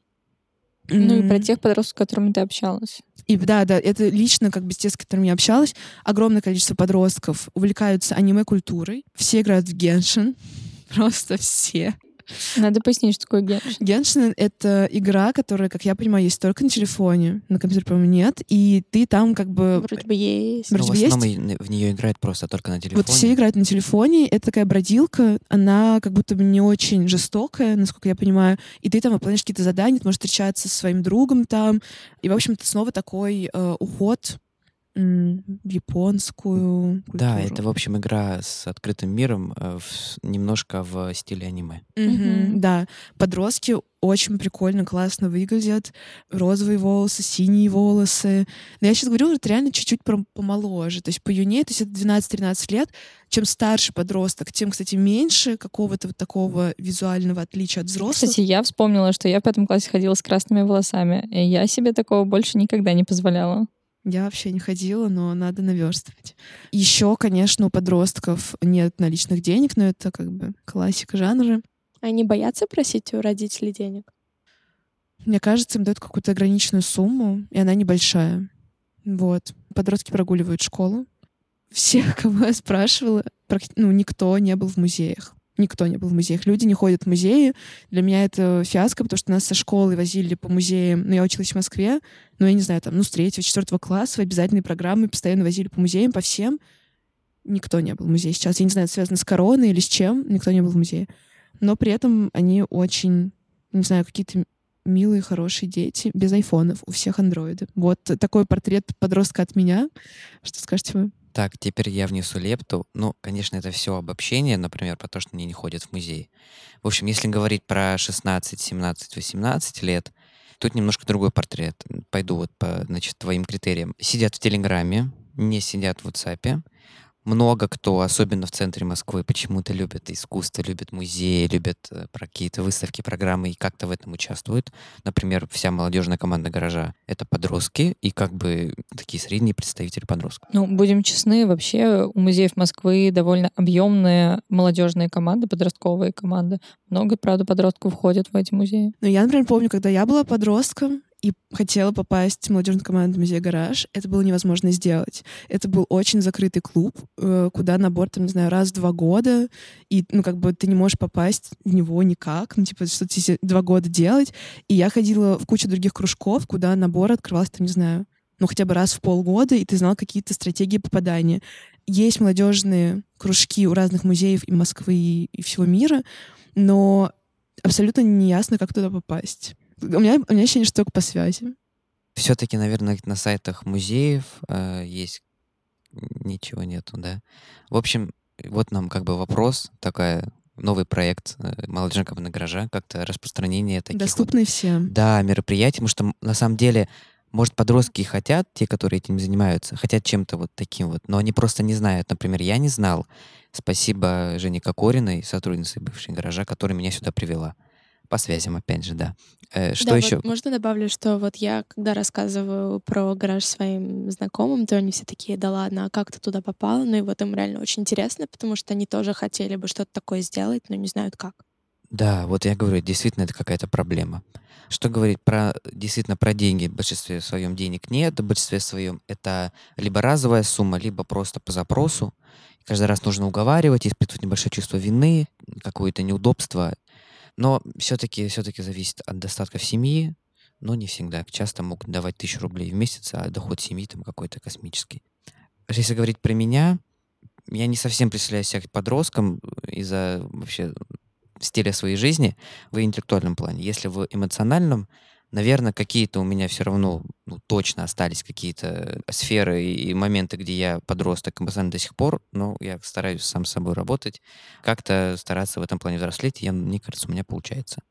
Ну 0.90 1.20
и 1.20 1.28
про 1.28 1.40
тех 1.40 1.60
подростков, 1.60 1.92
с 1.92 1.94
которыми 1.94 2.32
ты 2.32 2.42
общалась. 2.42 3.02
И 3.28 3.38
да, 3.38 3.66
да, 3.66 3.80
это 3.80 4.10
лично 4.10 4.52
как 4.52 4.66
бы 4.66 4.74
с 4.74 4.78
тем, 4.78 4.92
с 4.92 4.98
которыми 4.98 5.28
я 5.28 5.34
общалась. 5.34 5.76
Огромное 6.04 6.42
количество 6.42 6.76
подростков 6.76 7.50
увлекаются 7.54 8.16
аниме-культурой. 8.16 9.06
Все 9.16 9.42
играют 9.42 9.70
в 9.70 9.74
Геншин. 9.74 10.36
Просто 10.94 11.38
все. 11.38 11.96
Надо 12.58 12.80
пояснить, 12.82 13.16
что 13.16 13.26
такое 13.26 13.42
Геншин. 13.42 13.76
Геншин— 13.80 14.34
это 14.38 14.88
игра, 14.92 15.34
которая, 15.34 15.70
как 15.70 15.86
я 15.86 15.96
понимаю, 15.96 16.24
есть 16.24 16.42
только 16.42 16.64
на 16.64 16.70
телефоне. 16.70 17.42
На 17.50 17.60
компьютере, 17.60 17.86
по-моему, 17.86 18.10
нет. 18.10 18.42
И 18.48 18.84
ты 18.90 19.06
там 19.06 19.36
как 19.36 19.50
бы... 19.50 19.84
Вроде 19.88 20.08
бы 20.08 20.14
есть. 20.14 20.72
Но 20.72 20.78
Вроде 20.78 20.92
в 20.92 21.02
бы 21.02 21.06
основном 21.08 21.48
есть. 21.48 21.62
в 21.62 21.70
нее 21.70 21.92
играют 21.92 22.20
просто 22.20 22.48
только 22.48 22.72
на 22.72 22.80
телефоне. 22.80 23.04
Вот 23.06 23.16
все 23.16 23.34
играют 23.34 23.56
на 23.56 23.66
телефоне. 23.66 24.28
Это 24.28 24.48
такая 24.48 24.66
бродилка. 24.66 25.38
Она 25.50 26.00
как 26.02 26.14
будто 26.14 26.36
бы 26.36 26.44
не 26.44 26.62
очень 26.62 27.08
жестокая, 27.08 27.76
насколько 27.76 28.10
я 28.10 28.16
понимаю. 28.16 28.58
И 28.82 28.90
ты 28.90 29.02
там 29.02 29.14
выполняешь 29.14 29.42
какие-то 29.42 29.64
задания, 29.64 30.00
ты 30.00 30.08
можешь 30.08 30.20
встречаться 30.20 30.70
со 30.70 30.76
своим 30.78 31.02
другом 31.02 31.46
там. 31.46 31.82
И, 32.22 32.30
в 32.30 32.34
общем-то, 32.34 32.66
снова 32.66 32.92
такой 32.92 33.50
э, 33.52 33.76
уход 33.80 34.38
японскую 35.64 37.04
Да, 37.08 37.36
культуру. 37.36 37.54
это, 37.54 37.64
в 37.64 37.70
общем, 37.70 37.98
игра 37.98 38.42
с 38.42 38.68
открытым 38.68 39.10
миром, 39.12 39.54
э, 39.56 39.78
в- 39.80 40.18
немножко 40.24 40.84
в 40.84 41.14
стиле 41.14 41.48
аниме. 41.48 41.82
Мгм. 41.96 42.60
Да, 42.60 42.88
подростки 43.18 43.76
очень 44.02 44.40
прикольно, 44.40 44.84
классно 44.84 45.30
выглядят. 45.30 45.94
Розовые 46.32 46.78
волосы, 46.80 47.22
синие 47.22 47.70
волосы. 47.70 48.48
Но 48.82 48.88
я 48.88 48.94
сейчас 48.96 49.10
говорю 49.10 49.28
вот 49.30 49.46
реально 49.46 49.72
чуть-чуть 49.72 50.00
помоложе. 50.34 51.02
То 51.02 51.10
есть 51.10 51.22
по 51.22 51.30
юне, 51.30 51.64
то 51.64 51.72
есть 51.72 51.82
это 51.82 51.92
12-13 51.92 52.72
лет. 52.72 52.90
Чем 53.30 53.46
старше 53.46 53.94
подросток, 53.94 54.52
тем, 54.52 54.72
кстати, 54.72 54.96
меньше 54.96 55.56
какого-то 55.58 56.08
вот 56.08 56.18
такого 56.18 56.74
визуального 56.80 57.42
отличия 57.44 57.82
от 57.84 57.88
взрослых. 57.90 58.16
Кстати, 58.30 58.42
я 58.42 58.64
вспомнила, 58.64 59.14
что 59.14 59.28
я 59.28 59.40
в 59.40 59.44
пятом 59.44 59.68
классе 59.68 59.90
ходила 59.90 60.16
с 60.16 60.22
красными 60.24 60.64
волосами, 60.64 61.28
и 61.32 61.44
я 61.46 61.68
себе 61.68 61.94
такого 61.94 62.26
больше 62.26 62.58
никогда 62.58 62.94
не 62.94 63.04
позволяла. 63.04 63.68
Я 64.04 64.24
вообще 64.26 64.52
не 64.52 64.60
ходила, 64.60 65.10
но 65.10 65.34
надо 65.36 65.62
наверстывать. 65.62 66.36
Еще, 66.72 67.16
конечно, 67.18 67.68
у 67.68 67.70
подростков 67.70 68.56
нет 68.62 69.00
наличных 69.00 69.42
денег, 69.42 69.78
но 69.78 69.86
это 69.86 70.12
как 70.12 70.32
бы 70.32 70.54
классика 70.66 71.18
жанра. 71.18 71.62
Они 72.00 72.24
боятся 72.24 72.66
просить 72.66 73.14
у 73.14 73.22
родителей 73.22 73.72
денег? 73.72 74.12
Мне 75.26 75.40
кажется, 75.40 75.78
им 75.78 75.84
дают 75.84 76.00
какую-то 76.00 76.32
ограниченную 76.32 76.82
сумму, 76.82 77.46
и 77.52 77.60
она 77.60 77.76
небольшая. 77.76 78.50
Вот. 79.06 79.54
Подростки 79.76 80.12
прогуливают 80.12 80.64
школу. 80.64 81.06
Всех, 81.72 82.16
кого 82.22 82.46
я 82.46 82.54
спрашивала, 82.54 83.24
практи- 83.48 83.74
ну, 83.76 83.92
никто 83.92 84.36
не 84.40 84.56
был 84.56 84.68
в 84.68 84.78
музеях. 84.78 85.36
Никто 85.58 85.86
не 85.86 85.98
был 85.98 86.08
в 86.08 86.14
музеях. 86.14 86.46
Люди 86.46 86.66
не 86.66 86.74
ходят 86.74 87.04
в 87.04 87.08
музеи. 87.08 87.54
Для 87.90 88.02
меня 88.02 88.24
это 88.24 88.64
фиаско, 88.66 89.04
потому 89.04 89.18
что 89.18 89.32
нас 89.32 89.44
со 89.44 89.54
школы 89.54 89.96
возили 89.96 90.36
по 90.36 90.50
музеям. 90.50 91.04
Ну, 91.06 91.14
я 91.14 91.24
училась 91.24 91.52
в 91.52 91.56
Москве, 91.56 92.00
но 92.40 92.48
я 92.48 92.54
не 92.54 92.62
знаю, 92.62 92.82
там, 92.82 92.96
ну, 92.96 93.04
с 93.04 93.10
третьего, 93.10 93.44
четвертого 93.44 93.78
класса 93.78 94.18
в 94.18 94.20
обязательные 94.20 94.64
программы 94.64 95.10
постоянно 95.10 95.44
возили 95.44 95.68
по 95.68 95.80
музеям, 95.80 96.12
по 96.12 96.22
всем. 96.22 96.60
Никто 97.44 97.80
не 97.80 97.94
был 97.96 98.06
в 98.06 98.10
музее 98.10 98.34
сейчас. 98.34 98.60
Я 98.60 98.66
не 98.66 98.70
знаю, 98.70 98.86
это 98.86 98.94
связано 98.94 99.18
с 99.18 99.26
короной 99.26 99.70
или 99.70 99.80
с 99.80 99.88
чем. 99.88 100.26
Никто 100.30 100.52
не 100.52 100.62
был 100.62 100.70
в 100.70 100.78
музее. 100.78 101.08
Но 101.60 101.76
при 101.76 101.92
этом 101.92 102.30
они 102.34 102.64
очень, 102.70 103.32
не 103.72 103.84
знаю, 103.84 104.06
какие-то 104.06 104.44
милые, 104.86 105.22
хорошие 105.22 105.70
дети, 105.70 106.12
без 106.14 106.32
айфонов, 106.32 106.84
у 106.86 106.92
всех 106.92 107.20
андроиды. 107.20 107.68
Вот 107.76 108.00
такой 108.20 108.46
портрет 108.46 108.92
подростка 109.00 109.42
от 109.42 109.56
меня. 109.56 109.90
Что 110.44 110.60
скажете 110.60 110.98
вы? 110.98 111.12
Так, 111.34 111.58
теперь 111.58 111.90
я 111.90 112.08
внесу 112.08 112.40
лепту. 112.40 112.88
Ну, 112.94 113.16
конечно, 113.22 113.56
это 113.56 113.72
все 113.72 113.96
обобщение, 113.96 114.58
например, 114.58 114.98
про 114.98 115.08
то, 115.08 115.20
что 115.20 115.32
они 115.34 115.46
не 115.46 115.54
ходят 115.54 115.84
в 115.84 115.94
музей. 115.94 116.30
В 116.84 116.88
общем, 116.88 117.08
если 117.08 117.28
говорить 117.28 117.64
про 117.66 117.98
16, 117.98 118.60
17, 118.60 119.16
18 119.16 119.84
лет, 119.84 120.12
тут 120.58 120.76
немножко 120.76 121.06
другой 121.06 121.32
портрет. 121.32 121.82
Пойду 122.10 122.36
вот 122.36 122.52
по, 122.58 122.84
значит, 122.86 123.18
твоим 123.18 123.46
критериям. 123.46 123.96
Сидят 124.00 124.36
в 124.36 124.40
Телеграме, 124.40 125.12
не 125.36 125.62
сидят 125.62 126.02
в 126.02 126.08
WhatsApp. 126.08 126.62
Много 127.24 127.68
кто, 127.68 128.02
особенно 128.02 128.48
в 128.48 128.52
центре 128.52 128.84
Москвы, 128.86 129.24
почему-то 129.24 129.74
любят 129.74 130.10
искусство, 130.10 130.64
любят 130.64 130.92
музеи, 130.92 131.48
любят 131.48 131.78
э, 131.92 132.08
про 132.12 132.26
какие-то 132.26 132.64
выставки, 132.64 133.02
программы 133.02 133.52
и 133.52 133.54
как-то 133.54 133.86
в 133.86 133.92
этом 133.92 134.14
участвуют. 134.14 134.72
Например, 135.04 135.48
вся 135.52 135.70
молодежная 135.70 136.18
команда 136.18 136.50
гаража— 136.50 136.96
это 137.08 137.26
подростки 137.26 137.96
и 138.02 138.10
как 138.10 138.34
бы 138.34 138.74
такие 138.98 139.22
средние 139.22 139.54
представители 139.54 140.06
подростков. 140.06 140.50
Ну, 140.52 140.66
будем 140.66 141.04
честны, 141.04 141.46
вообще 141.46 142.10
у 142.12 142.20
музеев 142.20 142.56
Москвы 142.56 143.12
довольно 143.12 143.52
объемные 143.56 144.42
молодежные 144.50 145.10
команды, 145.10 145.48
подростковые 145.48 146.14
команды. 146.14 146.60
Много, 146.90 147.18
правда, 147.18 147.46
подростков 147.46 147.94
входят 147.94 148.30
в 148.32 148.36
эти 148.36 148.54
музеи. 148.54 148.94
Ну, 149.00 149.08
я, 149.08 149.22
например, 149.22 149.46
помню, 149.46 149.70
когда 149.70 149.90
я 149.90 150.08
была 150.08 150.24
подростком 150.24 151.04
и 151.22 151.34
хотела 151.54 151.92
попасть 151.92 152.48
в 152.48 152.50
молодежную 152.50 152.84
команду 152.84 153.20
музея 153.20 153.40
«Гараж», 153.40 153.88
это 153.94 154.10
было 154.10 154.22
невозможно 154.22 154.72
сделать. 154.72 155.24
Это 155.50 155.70
был 155.70 155.86
очень 155.90 156.22
закрытый 156.22 156.62
клуб, 156.62 156.98
э, 157.18 157.50
куда 157.54 157.78
набор, 157.78 158.10
там, 158.10 158.24
не 158.24 158.30
знаю, 158.30 158.50
раз 158.50 158.70
в 158.70 158.74
два 158.74 158.92
года, 158.92 159.48
и, 159.90 160.04
ну, 160.12 160.24
как 160.24 160.38
бы 160.38 160.54
ты 160.54 160.68
не 160.68 160.76
можешь 160.76 160.98
попасть 160.98 161.52
в 161.64 161.74
него 161.74 162.02
никак, 162.02 162.58
ну, 162.58 162.66
типа, 162.66 162.88
что 162.88 163.08
тебе 163.08 163.38
два 163.42 163.62
года 163.62 163.88
делать. 163.88 164.34
И 164.68 164.74
я 164.74 164.90
ходила 164.90 165.38
в 165.38 165.46
кучу 165.46 165.68
других 165.68 165.94
кружков, 165.94 166.48
куда 166.48 166.76
набор 166.76 167.12
открывался, 167.12 167.52
там, 167.52 167.68
не 167.68 167.74
знаю, 167.74 168.06
ну, 168.40 168.48
хотя 168.48 168.66
бы 168.66 168.74
раз 168.74 168.94
в 168.94 169.02
полгода, 169.02 169.54
и 169.54 169.64
ты 169.64 169.78
знал 169.78 169.96
какие-то 169.96 170.34
стратегии 170.34 170.80
попадания. 170.80 171.42
Есть 171.86 172.20
молодежные 172.20 173.04
кружки 173.18 173.68
у 173.68 173.76
разных 173.76 174.04
музеев 174.04 174.48
и 174.48 174.52
Москвы, 174.52 174.96
и 175.32 175.42
всего 175.44 175.66
мира, 175.66 176.02
но 176.56 177.12
абсолютно 177.62 178.02
не 178.02 178.30
ясно, 178.30 178.58
как 178.58 178.74
туда 178.74 178.90
попасть. 178.90 179.56
У 179.82 180.00
меня, 180.00 180.18
у 180.28 180.34
меня 180.34 180.44
ощущение, 180.44 180.66
что 180.66 180.78
только 180.78 180.92
по 180.92 181.02
связи. 181.02 181.56
Все-таки, 182.16 182.58
наверное, 182.58 182.98
на 183.06 183.16
сайтах 183.16 183.66
музеев 183.66 184.24
э, 184.48 184.84
есть 184.86 185.22
ничего 185.92 186.64
нету, 186.64 186.98
да. 186.98 187.22
В 187.70 187.78
общем, 187.78 188.12
вот 188.44 188.72
нам 188.72 188.90
как 188.90 189.04
бы 189.04 189.18
вопрос, 189.18 189.72
такая 189.80 190.32
новый 190.56 190.86
проект 190.86 191.36
э, 191.40 191.54
«Молодежная 191.68 192.06
компания 192.06 192.30
гаража», 192.30 192.68
как-то 192.72 193.06
распространение 193.06 193.82
таких 193.82 194.00
Доступный 194.00 194.42
вот, 194.42 194.50
всем. 194.50 194.94
Да, 194.94 195.22
мероприятий, 195.22 195.82
потому 195.82 195.88
что 195.88 196.14
на 196.22 196.34
самом 196.34 196.58
деле, 196.58 196.88
может, 197.32 197.56
подростки 197.56 198.02
хотят, 198.04 198.48
те, 198.54 198.68
которые 198.68 198.98
этим 198.98 199.20
занимаются, 199.20 199.76
хотят 199.76 200.04
чем-то 200.04 200.38
вот 200.38 200.52
таким 200.56 200.90
вот, 200.90 201.02
но 201.08 201.18
они 201.18 201.32
просто 201.32 201.64
не 201.64 201.74
знают. 201.74 202.10
Например, 202.10 202.42
я 202.42 202.58
не 202.58 202.70
знал. 202.70 203.08
Спасибо 203.52 204.36
Жене 204.38 204.62
Кокориной, 204.62 205.24
сотруднице 205.24 205.80
бывшей 205.80 206.14
гаража, 206.14 206.46
которая 206.46 206.78
меня 206.78 206.92
сюда 206.92 207.12
привела. 207.12 207.56
По 208.12 208.18
связям, 208.18 208.58
опять 208.58 208.84
же, 208.84 208.94
да. 208.94 209.16
Э, 209.54 209.74
что 209.74 209.92
да, 209.92 209.96
еще? 209.96 210.18
Вот 210.18 210.26
можно 210.26 210.52
добавлю, 210.52 210.90
что 210.90 211.18
вот 211.18 211.38
я, 211.38 211.64
когда 211.70 211.94
рассказываю 211.94 212.82
про 212.82 213.16
гараж 213.16 213.46
своим 213.46 214.12
знакомым, 214.12 214.66
то 214.66 214.76
они 214.76 214.92
все 214.92 215.06
такие, 215.06 215.38
да 215.38 215.50
ладно, 215.50 215.86
а 215.86 215.90
как 215.90 216.12
ты 216.12 216.20
туда 216.20 216.42
попала? 216.42 216.84
Ну 216.84 216.98
и 216.98 217.02
вот 217.02 217.22
им 217.22 217.34
реально 217.34 217.62
очень 217.62 217.84
интересно, 217.84 218.28
потому 218.30 218.58
что 218.58 218.74
они 218.74 218.86
тоже 218.86 219.14
хотели 219.14 219.56
бы 219.56 219.70
что-то 219.70 219.92
такое 219.94 220.20
сделать, 220.20 220.64
но 220.68 220.76
не 220.76 220.90
знают 220.90 221.16
как. 221.16 221.36
Да, 221.90 222.28
вот 222.28 222.44
я 222.44 222.54
говорю, 222.54 222.82
действительно, 222.82 223.24
это 223.24 223.34
какая-то 223.34 223.70
проблема. 223.70 224.24
Что 224.68 224.90
говорить 224.90 225.22
про 225.24 225.54
действительно 225.72 226.18
про 226.18 226.34
деньги? 226.34 226.68
В 226.68 226.74
большинстве 226.74 227.22
своем 227.22 227.56
денег 227.56 227.90
нет, 227.90 228.20
в 228.20 228.24
большинстве 228.24 228.60
своем 228.60 229.02
это 229.08 229.54
либо 229.78 230.02
разовая 230.02 230.44
сумма, 230.44 230.78
либо 230.80 231.06
просто 231.06 231.40
по 231.40 231.54
запросу. 231.54 232.14
Каждый 232.66 232.88
раз 232.88 233.04
нужно 233.04 233.28
уговаривать, 233.28 233.88
испытывать 233.88 234.22
небольшое 234.22 234.52
чувство 234.52 234.78
вины, 234.78 235.28
какое-то 235.64 236.04
неудобство. 236.04 236.74
Но 237.38 237.62
все-таки 237.78 238.28
все-таки 238.28 238.62
зависит 238.62 239.02
от 239.02 239.20
достатков 239.20 239.64
семьи, 239.64 240.16
но 240.60 240.76
не 240.76 240.88
всегда. 240.88 241.24
Часто 241.30 241.64
могут 241.64 241.90
давать 241.90 242.18
тысячу 242.18 242.40
рублей 242.40 242.72
в 242.72 242.74
месяц, 242.74 243.12
а 243.14 243.30
доход 243.30 243.60
семьи 243.60 243.86
там 243.86 244.04
какой-то 244.04 244.40
космический. 244.40 245.02
Если 245.70 245.96
говорить 245.96 246.20
про 246.20 246.34
меня, 246.34 246.80
я 247.50 247.68
не 247.68 247.76
совсем 247.76 248.10
представляю 248.10 248.44
себя 248.44 248.62
подростком 248.72 249.40
из-за 249.68 250.22
вообще 250.32 250.74
стиля 251.40 251.74
своей 251.74 251.96
жизни 251.96 252.38
в 252.72 252.80
интеллектуальном 252.80 253.36
плане. 253.36 253.64
Если 253.64 253.88
в 253.88 254.08
эмоциональном, 254.12 254.88
наверное, 255.32 255.74
какие-то 255.74 256.20
у 256.20 256.24
меня 256.24 256.48
все 256.48 256.64
равно 256.64 257.04
ну, 257.26 257.40
точно 257.48 257.84
остались 257.84 258.24
какие-то 258.24 259.02
сферы 259.10 259.64
и 259.64 259.94
моменты, 259.94 260.38
где 260.38 260.54
я 260.54 260.80
подросток 260.86 261.42
до 261.42 261.78
сих 261.80 261.96
пор, 261.96 262.22
но 262.32 262.56
я 262.60 262.80
стараюсь 262.84 263.24
сам 263.24 263.46
с 263.46 263.52
собой 263.52 263.74
работать, 263.74 264.22
как-то 264.62 265.16
стараться 265.18 265.60
в 265.60 265.64
этом 265.64 265.80
плане 265.80 265.98
взрослеть, 265.98 266.42
и 266.42 266.46
я, 266.46 266.52
мне 266.52 266.80
кажется, 266.80 267.08
у 267.08 267.12
меня 267.12 267.24
получается. 267.24 267.82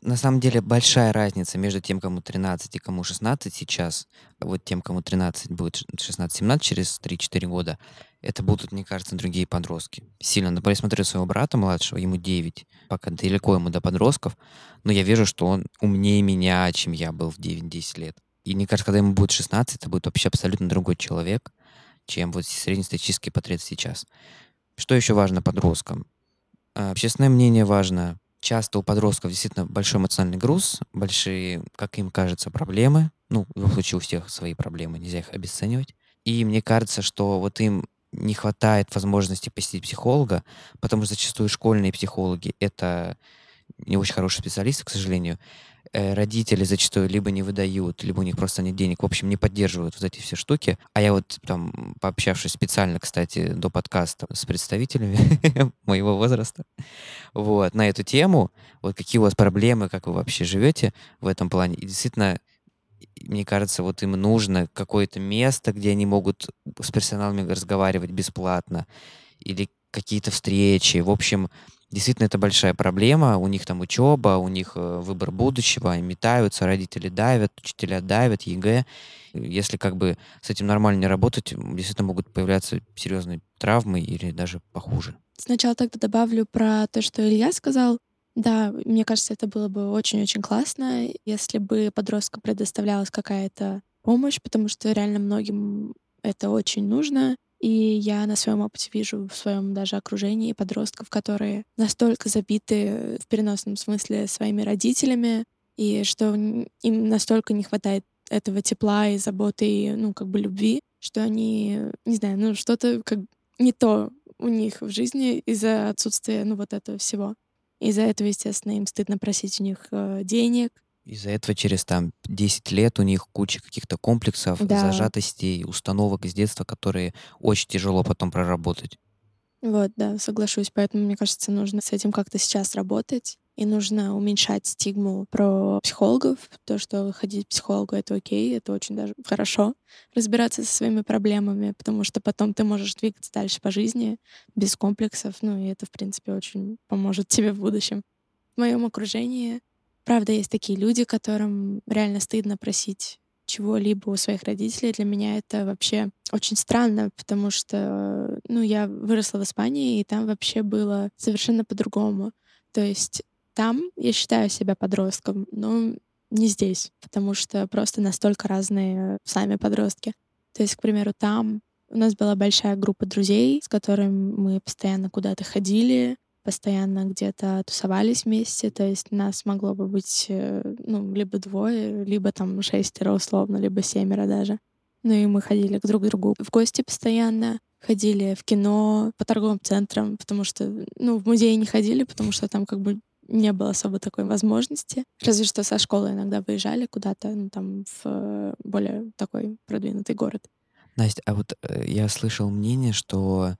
На 0.00 0.16
самом 0.16 0.38
деле 0.38 0.60
большая 0.60 1.12
разница 1.12 1.58
между 1.58 1.80
тем, 1.80 2.00
кому 2.00 2.20
13 2.20 2.76
и 2.76 2.78
кому 2.78 3.02
16 3.02 3.52
сейчас. 3.52 4.06
Вот 4.38 4.64
тем, 4.64 4.80
кому 4.80 5.02
13 5.02 5.50
будет 5.50 5.82
16-17 5.96 6.60
через 6.60 7.00
3-4 7.02 7.46
года. 7.46 7.78
Это 8.20 8.44
будут, 8.44 8.70
мне 8.70 8.84
кажется, 8.84 9.16
другие 9.16 9.46
подростки. 9.46 10.04
Сильно. 10.20 10.50
Например, 10.50 10.76
смотрю 10.76 11.04
своего 11.04 11.26
брата 11.26 11.56
младшего, 11.56 11.98
ему 11.98 12.16
9. 12.16 12.66
Пока 12.88 13.10
далеко 13.10 13.56
ему 13.56 13.70
до 13.70 13.80
подростков. 13.80 14.36
Но 14.84 14.92
я 14.92 15.02
вижу, 15.02 15.26
что 15.26 15.46
он 15.46 15.66
умнее 15.80 16.22
меня, 16.22 16.70
чем 16.72 16.92
я 16.92 17.10
был 17.10 17.30
в 17.30 17.38
9-10 17.38 18.00
лет. 18.00 18.16
И 18.44 18.54
мне 18.54 18.66
кажется, 18.68 18.86
когда 18.86 18.98
ему 18.98 19.14
будет 19.14 19.32
16, 19.32 19.76
это 19.76 19.90
будет 19.90 20.06
вообще 20.06 20.28
абсолютно 20.28 20.68
другой 20.68 20.94
человек, 20.94 21.52
чем 22.06 22.30
вот 22.30 22.46
среднестатистический 22.46 23.30
портрет 23.30 23.60
сейчас. 23.60 24.06
Что 24.76 24.94
еще 24.94 25.14
важно 25.14 25.42
подросткам? 25.42 26.06
А, 26.74 26.92
общественное 26.92 27.30
мнение 27.30 27.64
важно. 27.64 28.18
Часто 28.48 28.78
у 28.78 28.82
подростков 28.82 29.30
действительно 29.30 29.66
большой 29.66 30.00
эмоциональный 30.00 30.38
груз, 30.38 30.80
большие, 30.94 31.62
как 31.76 31.98
им 31.98 32.10
кажется, 32.10 32.50
проблемы. 32.50 33.10
Ну, 33.28 33.44
в 33.54 33.58
любом 33.58 33.72
случае 33.72 33.98
у 33.98 34.00
всех 34.00 34.30
свои 34.30 34.54
проблемы, 34.54 34.98
нельзя 34.98 35.18
их 35.18 35.28
обесценивать. 35.34 35.94
И 36.24 36.46
мне 36.46 36.62
кажется, 36.62 37.02
что 37.02 37.40
вот 37.40 37.60
им 37.60 37.84
не 38.10 38.32
хватает 38.32 38.88
возможности 38.94 39.50
посетить 39.50 39.82
психолога, 39.82 40.44
потому 40.80 41.02
что 41.02 41.10
зачастую 41.10 41.50
школьные 41.50 41.92
психологи— 41.92 42.54
это 42.58 43.18
не 43.76 43.98
очень 43.98 44.14
хорошие 44.14 44.40
специалисты, 44.40 44.82
к 44.82 44.88
сожалению. 44.88 45.38
Э, 45.92 46.14
родители 46.14 46.64
зачастую 46.64 47.08
либо 47.08 47.30
не 47.30 47.42
выдают, 47.42 48.02
либо 48.02 48.20
у 48.20 48.22
них 48.22 48.36
просто 48.36 48.62
нет 48.62 48.76
денег, 48.76 49.02
в 49.02 49.06
общем, 49.06 49.28
не 49.28 49.36
поддерживают 49.36 49.94
вот 49.94 50.04
эти 50.04 50.20
все 50.20 50.36
штуки. 50.36 50.78
А 50.92 51.00
я 51.00 51.12
вот 51.12 51.38
там, 51.46 51.94
пообщавшись 52.00 52.52
специально, 52.52 52.98
кстати, 52.98 53.48
до 53.48 53.70
подкаста 53.70 54.26
с 54.32 54.44
представителями 54.44 55.18
моего 55.86 56.16
возраста, 56.16 56.64
вот, 57.32 57.74
на 57.74 57.88
эту 57.88 58.02
тему, 58.02 58.50
вот 58.82 58.96
какие 58.96 59.18
у 59.18 59.22
вас 59.22 59.34
проблемы, 59.34 59.88
как 59.88 60.06
вы 60.06 60.12
вообще 60.12 60.44
живете 60.44 60.92
в 61.20 61.26
этом 61.26 61.48
плане. 61.48 61.74
И 61.76 61.86
действительно, 61.86 62.38
мне 63.22 63.44
кажется, 63.44 63.82
вот 63.82 64.02
им 64.02 64.12
нужно 64.12 64.68
какое-то 64.72 65.20
место, 65.20 65.72
где 65.72 65.92
они 65.92 66.06
могут 66.06 66.48
с 66.80 66.90
профессионалами 66.90 67.50
разговаривать 67.50 68.10
бесплатно, 68.10 68.86
или 69.40 69.70
какие-то 69.90 70.30
встречи. 70.30 70.98
В 70.98 71.10
общем, 71.10 71.48
действительно 71.90 72.26
это 72.26 72.38
большая 72.38 72.74
проблема. 72.74 73.36
У 73.38 73.46
них 73.48 73.64
там 73.66 73.80
учеба, 73.80 74.36
у 74.36 74.48
них 74.48 74.72
э, 74.74 75.00
выбор 75.00 75.30
будущего, 75.30 75.92
они 75.92 76.02
метаются, 76.02 76.66
родители 76.66 77.08
давят, 77.08 77.52
учителя 77.58 78.00
давят, 78.00 78.42
ЕГЭ. 78.42 78.84
Если 79.34 79.76
как 79.76 79.96
бы 79.96 80.16
с 80.40 80.50
этим 80.50 80.66
нормально 80.66 81.00
не 81.00 81.06
работать, 81.06 81.54
действительно 81.56 82.08
могут 82.08 82.32
появляться 82.32 82.80
серьезные 82.94 83.40
травмы 83.58 84.00
или 84.00 84.30
даже 84.30 84.60
похуже. 84.72 85.16
Сначала 85.36 85.74
тогда 85.74 85.98
добавлю 85.98 86.46
про 86.46 86.86
то, 86.88 87.02
что 87.02 87.26
Илья 87.26 87.52
сказал. 87.52 87.98
Да, 88.34 88.72
мне 88.84 89.04
кажется, 89.04 89.34
это 89.34 89.46
было 89.46 89.68
бы 89.68 89.90
очень-очень 89.90 90.42
классно, 90.42 91.08
если 91.24 91.58
бы 91.58 91.90
подросткам 91.92 92.40
предоставлялась 92.40 93.10
какая-то 93.10 93.82
помощь, 94.02 94.40
потому 94.40 94.68
что 94.68 94.92
реально 94.92 95.18
многим 95.18 95.94
это 96.22 96.50
очень 96.50 96.86
нужно. 96.86 97.36
И 97.60 97.68
я 97.68 98.26
на 98.26 98.36
своем 98.36 98.60
опыте 98.60 98.90
вижу 98.92 99.26
в 99.26 99.34
своем 99.34 99.74
даже 99.74 99.96
окружении 99.96 100.52
подростков, 100.52 101.10
которые 101.10 101.64
настолько 101.76 102.28
забиты 102.28 103.18
в 103.20 103.26
переносном 103.26 103.76
смысле 103.76 104.28
своими 104.28 104.62
родителями, 104.62 105.44
и 105.76 106.04
что 106.04 106.34
им 106.34 107.08
настолько 107.08 107.52
не 107.52 107.64
хватает 107.64 108.04
этого 108.30 108.62
тепла 108.62 109.08
и 109.08 109.18
заботы, 109.18 109.68
и, 109.68 109.90
ну, 109.92 110.12
как 110.12 110.28
бы 110.28 110.38
любви, 110.38 110.80
что 111.00 111.22
они, 111.22 111.80
не 112.04 112.16
знаю, 112.16 112.38
ну, 112.38 112.54
что-то 112.54 113.02
как 113.02 113.20
не 113.58 113.72
то 113.72 114.10
у 114.38 114.48
них 114.48 114.80
в 114.80 114.90
жизни 114.90 115.38
из-за 115.38 115.88
отсутствия, 115.88 116.44
ну, 116.44 116.54
вот 116.56 116.72
этого 116.72 116.98
всего. 116.98 117.34
Из-за 117.80 118.02
этого, 118.02 118.28
естественно, 118.28 118.76
им 118.76 118.86
стыдно 118.86 119.18
просить 119.18 119.60
у 119.60 119.64
них 119.64 119.86
э, 119.90 120.22
денег. 120.24 120.70
Из-за 121.08 121.30
этого 121.30 121.54
через 121.54 121.86
там 121.86 122.12
10 122.26 122.70
лет 122.70 122.98
у 122.98 123.02
них 123.02 123.26
куча 123.32 123.60
каких-то 123.62 123.96
комплексов, 123.96 124.58
Да. 124.60 124.78
зажатостей, 124.78 125.64
установок 125.64 126.26
из 126.26 126.34
детства, 126.34 126.64
которые 126.64 127.14
очень 127.40 127.66
тяжело 127.68 128.04
потом 128.04 128.30
проработать. 128.30 128.98
Вот, 129.62 129.90
да, 129.96 130.18
соглашусь. 130.18 130.70
Поэтому, 130.72 131.04
мне 131.04 131.16
кажется, 131.16 131.50
нужно 131.50 131.80
с 131.80 131.92
этим 131.92 132.12
как-то 132.12 132.38
сейчас 132.38 132.74
работать. 132.74 133.38
И 133.56 133.64
нужно 133.66 134.16
уменьшать 134.16 134.66
стигму 134.66 135.26
про 135.30 135.80
психологов. 135.82 136.38
То, 136.64 136.78
что 136.78 137.10
ходить 137.12 137.46
к 137.46 137.48
психологу— 137.48 137.96
это 137.96 138.14
окей, 138.14 138.56
это 138.56 138.72
очень 138.72 138.94
даже 138.94 139.14
хорошо. 139.26 139.74
Разбираться 140.14 140.62
со 140.62 140.72
своими 140.72 141.00
проблемами, 141.00 141.72
потому 141.76 142.04
что 142.04 142.20
потом 142.20 142.54
ты 142.54 142.62
можешь 142.62 142.94
двигаться 142.94 143.32
дальше 143.32 143.60
по 143.60 143.72
жизни 143.72 144.18
без 144.54 144.76
комплексов. 144.76 145.36
Ну, 145.40 145.58
и 145.58 145.68
это, 145.70 145.86
в 145.86 145.90
принципе, 145.90 146.34
очень 146.34 146.76
поможет 146.86 147.26
тебе 147.28 147.52
в 147.52 147.58
будущем. 147.58 148.02
В 148.56 148.60
моем 148.60 148.84
окружении, 148.84 149.60
правда, 150.08 150.32
есть 150.32 150.50
такие 150.50 150.78
люди, 150.78 151.04
которым 151.04 151.82
реально 151.86 152.20
стыдно 152.20 152.56
просить 152.56 153.20
чего-либо 153.44 154.08
у 154.08 154.16
своих 154.16 154.42
родителей. 154.44 154.92
Для 154.92 155.04
меня 155.04 155.36
это 155.36 155.66
вообще 155.66 156.08
очень 156.32 156.56
странно, 156.56 157.10
потому 157.14 157.50
что, 157.50 158.40
ну, 158.48 158.62
я 158.62 158.86
выросла 158.86 159.38
в 159.38 159.42
Испании, 159.42 160.00
и 160.00 160.04
там 160.04 160.26
вообще 160.26 160.62
было 160.62 161.10
совершенно 161.18 161.62
по-другому. 161.62 162.32
То 162.72 162.80
есть 162.80 163.22
там 163.52 163.82
я 163.96 164.12
считаю 164.12 164.48
себя 164.48 164.74
подростком, 164.74 165.46
но 165.52 165.94
не 166.30 166.46
здесь, 166.46 166.90
потому 167.02 167.34
что 167.34 167.68
просто 167.68 168.00
настолько 168.00 168.48
разные 168.48 169.18
сами 169.24 169.56
подростки. 169.56 170.14
То 170.54 170.62
есть, 170.62 170.76
к 170.76 170.80
примеру, 170.80 171.12
там 171.18 171.60
у 171.90 171.98
нас 171.98 172.14
была 172.14 172.34
большая 172.34 172.76
группа 172.76 173.04
друзей, 173.04 173.60
с 173.62 173.68
которыми 173.68 174.32
мы 174.32 174.60
постоянно 174.60 175.10
куда-то 175.10 175.44
ходили, 175.44 176.16
постоянно 176.48 177.04
где-то 177.04 177.62
тусовались 177.66 178.24
вместе. 178.24 178.70
То 178.70 178.82
есть 178.82 179.10
нас 179.10 179.44
могло 179.44 179.74
бы 179.74 179.86
быть, 179.86 180.24
э, 180.30 180.62
ну, 180.86 181.12
либо 181.12 181.38
двое, 181.38 182.06
либо 182.06 182.32
там 182.32 182.62
шестеро 182.62 183.12
условно, 183.12 183.58
либо 183.58 183.82
семеро 183.82 184.26
даже. 184.26 184.58
Ну 185.02 185.12
и 185.12 185.26
мы 185.26 185.42
ходили 185.42 185.78
к 185.78 185.86
друг 185.86 186.06
другу 186.06 186.34
в 186.38 186.50
гости 186.50 186.80
постоянно, 186.80 187.58
ходили 187.80 188.34
в 188.34 188.44
кино, 188.44 189.12
по 189.18 189.26
торговым 189.26 189.58
центрам, 189.62 190.16
потому 190.16 190.42
что, 190.42 190.86
ну, 190.96 191.18
в 191.18 191.26
музей 191.26 191.54
не 191.56 191.66
ходили, 191.66 192.04
потому 192.04 192.32
что 192.32 192.48
там 192.48 192.64
как 192.64 192.80
бы 192.80 192.98
не 193.28 193.52
было 193.52 193.70
особо 193.70 193.98
такой 193.98 194.24
возможности. 194.24 195.04
Разве 195.22 195.44
что 195.44 195.62
со 195.64 195.76
школы 195.78 196.12
иногда 196.12 196.40
выезжали 196.40 196.86
куда-то, 196.86 197.28
ну, 197.28 197.50
там, 197.50 197.84
в 197.84 198.00
э, 198.06 198.54
более 198.64 199.10
такой 199.16 199.58
продвинутый 199.66 200.14
город. 200.14 200.48
Настя, 200.98 201.22
а 201.26 201.34
вот 201.34 201.56
э, 201.62 201.84
я 201.86 202.08
слышал 202.08 202.50
мнение, 202.50 202.92
что 202.92 203.54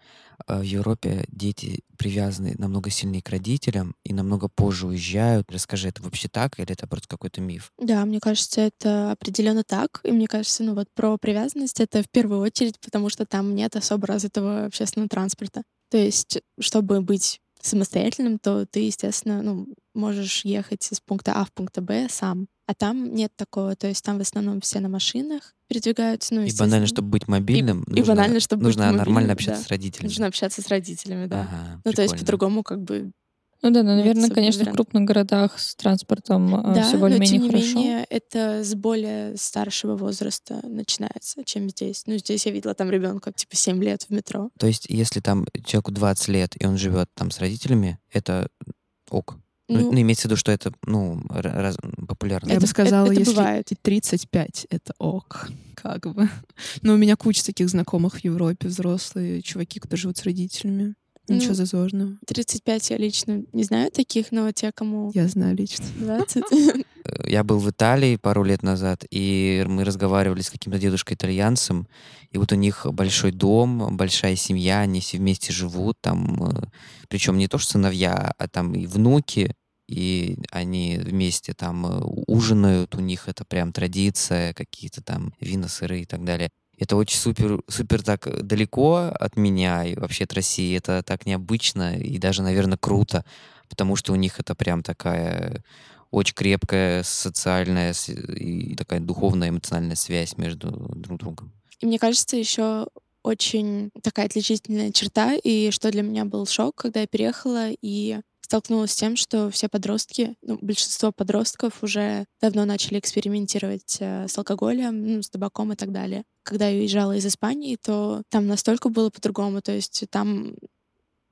э, 0.49 0.59
в 0.59 0.63
Европе 0.63 1.25
дети 1.29 1.85
привязаны 1.97 2.57
намного 2.59 2.91
сильнее 2.91 3.23
к 3.23 3.29
родителям 3.29 3.95
и 4.05 4.13
намного 4.13 4.49
позже 4.49 4.89
уезжают. 4.89 5.51
Расскажи, 5.51 5.89
это 5.89 6.03
вообще 6.03 6.29
так 6.29 6.59
или 6.59 6.73
это 6.73 6.89
просто 6.89 7.07
какой-то 7.07 7.41
миф? 7.41 7.73
Да, 7.79 8.05
мне 8.05 8.19
кажется, 8.19 8.63
это 8.63 9.13
определенно 9.13 9.63
так. 9.63 10.01
И 10.03 10.11
мне 10.11 10.27
кажется, 10.27 10.65
ну 10.65 10.75
вот 10.75 10.89
про 10.93 11.17
привязанность 11.17 11.79
это 11.79 12.03
в 12.03 12.11
первую 12.11 12.41
очередь, 12.41 12.81
потому 12.81 13.09
что 13.09 13.25
там 13.25 13.55
нет 13.55 13.77
особо 13.77 14.09
развитого 14.09 14.65
общественного 14.65 15.09
транспорта. 15.09 15.63
То 15.91 15.97
есть, 15.97 16.41
чтобы 16.59 17.01
быть 17.03 17.41
самостоятельным, 17.63 18.41
то 18.41 18.67
ты, 18.67 18.81
естественно, 18.81 19.43
ну, 19.43 19.69
можешь 19.95 20.45
ехать 20.45 20.91
из 20.91 21.01
пункта 21.01 21.35
А 21.35 21.45
в 21.45 21.53
пункт 21.53 21.79
Б 21.79 22.09
сам. 22.11 22.49
А 22.69 22.75
там 22.75 23.15
нет 23.15 23.33
такого. 23.35 23.75
То 23.77 23.87
есть 23.87 24.05
там 24.05 24.19
в 24.19 24.21
основном 24.21 24.61
все 24.61 24.81
на 24.81 24.91
машинах 24.91 25.55
передвигаются. 25.69 26.35
Ну, 26.35 26.43
и 26.43 26.55
банально, 26.55 26.87
чтобы 26.87 27.09
быть 27.09 27.27
мобильным, 27.27 27.83
и, 27.85 27.91
нужно, 27.93 28.03
и 28.03 28.07
банально, 28.07 28.41
чтобы 28.41 28.63
нужно 28.63 28.89
быть 28.89 28.99
нормально 28.99 29.33
общаться 29.33 29.63
да. 29.63 29.67
с 29.67 29.71
родителями. 29.71 30.09
Нужно 30.09 30.27
общаться 30.27 30.61
с 30.61 30.69
родителями, 30.69 31.27
да. 31.27 31.49
Ага, 31.51 31.81
ну, 31.87 31.93
то 31.95 32.03
есть 32.03 32.19
по-другому 32.19 32.63
как 32.63 32.83
бы 32.83 33.11
ну 33.63 33.71
да, 33.71 33.83
ну, 33.83 33.97
наверное, 33.97 34.31
конечно, 34.31 34.61
вариант. 34.61 34.75
в 34.75 34.77
крупных 34.77 35.05
городах 35.05 35.59
с 35.59 35.75
транспортом 35.75 36.55
а, 36.55 36.75
да, 36.75 36.83
все 36.83 36.99
более-менее 36.99 37.41
хорошо. 37.41 37.57
но 37.57 37.59
тем 37.59 37.69
не 37.69 37.75
менее, 37.75 38.07
это 38.09 38.63
с 38.63 38.75
более 38.75 39.37
старшего 39.37 39.97
возраста 39.97 40.61
начинается, 40.63 41.43
чем 41.45 41.69
здесь. 41.71 42.05
Ну, 42.07 42.19
здесь 42.19 42.47
я 42.47 42.53
видела 42.53 42.75
там 42.75 42.91
ребенка 42.91 43.33
типа 43.33 43.57
7 43.57 43.83
лет 43.83 44.05
в 44.05 44.11
метро. 44.11 44.51
То 44.59 44.67
есть, 44.69 44.87
если 44.89 45.21
там 45.21 45.47
человеку 45.65 45.91
20 45.91 46.29
лет, 46.29 46.55
и 46.63 46.67
он 46.67 46.77
живет 46.77 47.09
там 47.15 47.31
с 47.31 47.41
родителями, 47.41 47.99
это 48.13 48.49
ок. 49.11 49.39
Ну, 49.69 49.81
ну, 49.81 49.93
ну, 49.93 50.01
имеется 50.01 50.23
в 50.23 50.25
виду, 50.27 50.37
что 50.37 50.51
это, 50.51 50.73
ну, 50.87 51.21
раз, 51.29 51.77
популярно. 52.07 52.51
Я 52.51 52.59
бы 52.59 52.67
сказала, 52.67 53.05
это, 53.05 53.13
это 53.13 53.21
если 53.21 53.35
бывает. 53.35 53.69
35, 53.83 54.67
это 54.71 54.95
ок, 54.99 55.51
как 55.75 56.07
бы. 56.15 56.29
Но 56.83 56.95
у 56.95 56.97
меня 56.97 57.17
куча 57.17 57.45
таких 57.45 57.69
знакомых 57.69 58.15
в 58.15 58.25
Европе, 58.25 58.69
взрослые 58.69 59.43
чуваки, 59.43 59.79
которые 59.79 60.01
живут 60.01 60.17
с 60.17 60.23
родителями. 60.23 60.95
Ничего 61.29 61.51
ну, 61.51 61.55
зазорного. 61.57 62.17
35 62.27 62.91
я 62.91 62.97
лично 62.97 63.43
не 63.53 63.65
знаю 63.65 63.91
таких, 63.91 64.33
но 64.33 64.51
те, 64.53 64.73
кому... 64.73 65.11
Я 65.15 65.29
знаю 65.29 65.55
лично. 65.55 65.85
20. 65.99 66.45
Я 67.25 67.45
был 67.45 67.59
в 67.59 67.71
Италии 67.71 68.17
пару 68.17 68.43
лет 68.43 68.63
назад, 68.63 69.05
и 69.11 69.65
мы 69.69 69.85
разговаривали 69.85 70.41
с 70.41 70.51
каким-то 70.51 70.79
дедушкой-итальянцем, 70.79 71.89
и 72.31 72.39
вот 72.39 72.53
у 72.53 72.57
них 72.57 72.87
большой 72.91 73.33
дом, 73.33 73.97
большая 73.97 74.37
семья, 74.37 74.81
они 74.81 75.01
все 75.01 75.19
вместе 75.19 75.53
живут, 75.53 75.99
там, 76.01 76.43
э, 76.45 76.63
причем 77.09 77.39
не 77.39 77.49
то, 77.49 77.59
что 77.59 77.73
сыновья, 77.73 78.33
а 78.37 78.49
там 78.49 78.75
и 78.75 78.87
внуки, 78.87 79.55
и 79.89 80.37
они 80.51 80.99
вместе 81.03 81.55
там 81.55 81.87
э, 81.87 82.01
ужинают, 82.27 82.95
у 82.95 83.01
них 83.01 83.29
это 83.29 83.45
прям 83.45 83.73
традиция, 83.73 84.53
какие-то 84.53 85.03
там 85.03 85.33
вина, 85.41 85.69
сыры 85.69 86.01
и 86.01 86.05
так 86.05 86.25
далее. 86.25 86.51
Это 86.79 86.95
очень 86.97 87.19
супер, 87.19 87.61
супер 87.67 88.03
так 88.03 88.47
далеко 88.47 89.11
от 89.19 89.37
меня 89.37 89.85
и 89.85 89.97
вообще 89.97 90.25
от 90.25 90.35
России. 90.35 90.77
Это 90.77 91.03
так 91.03 91.27
необычно 91.27 91.99
и 91.99 92.19
даже, 92.19 92.43
наверное, 92.43 92.79
круто, 92.79 93.25
потому 93.69 93.97
что 93.97 94.13
у 94.13 94.17
них 94.17 94.39
это 94.39 94.55
прям 94.55 94.83
такая 94.83 95.65
очень 96.11 96.35
крепкая 96.35 97.03
социальная 97.03 97.95
и 98.35 98.75
такая 98.77 99.01
духовная 99.01 99.51
эмоциональная 99.51 99.97
связь 99.97 100.37
между 100.37 100.71
друг 100.71 101.19
другом. 101.19 101.53
И 101.81 101.87
мне 101.87 101.99
кажется, 101.99 102.37
еще 102.37 102.89
очень 103.23 103.91
такая 104.03 104.27
отличительная 104.27 104.93
черта, 104.93 105.35
и 105.35 105.71
что 105.71 105.91
для 105.91 106.03
меня 106.03 106.25
был 106.25 106.47
шок, 106.47 106.77
когда 106.77 107.01
я 107.01 107.07
переехала, 107.07 107.71
и 107.71 108.21
столкнулась 108.41 108.93
с 108.93 108.97
тем, 108.97 109.15
что 109.17 109.51
все 109.51 109.69
подростки, 109.69 110.35
ну, 110.41 110.59
большинство 110.63 111.13
подростков 111.13 111.83
уже 111.83 112.25
давно 112.41 112.65
начали 112.65 112.99
экспериментировать 112.99 113.99
э, 114.01 114.27
с 114.27 114.39
алкоголем, 114.39 115.17
ну, 115.17 115.23
с 115.23 115.29
табаком 115.29 115.75
и 115.75 115.77
так 115.77 115.93
далее. 115.93 116.25
Когда 116.45 116.69
я 116.69 116.79
уезжала 116.79 117.15
из 117.15 117.27
Испании, 117.27 117.77
то 117.77 118.23
там 118.31 118.47
настолько 118.47 118.89
было 118.89 119.11
по-другому, 119.11 119.61
то 119.61 119.73
есть 119.73 120.05
там, 120.11 120.55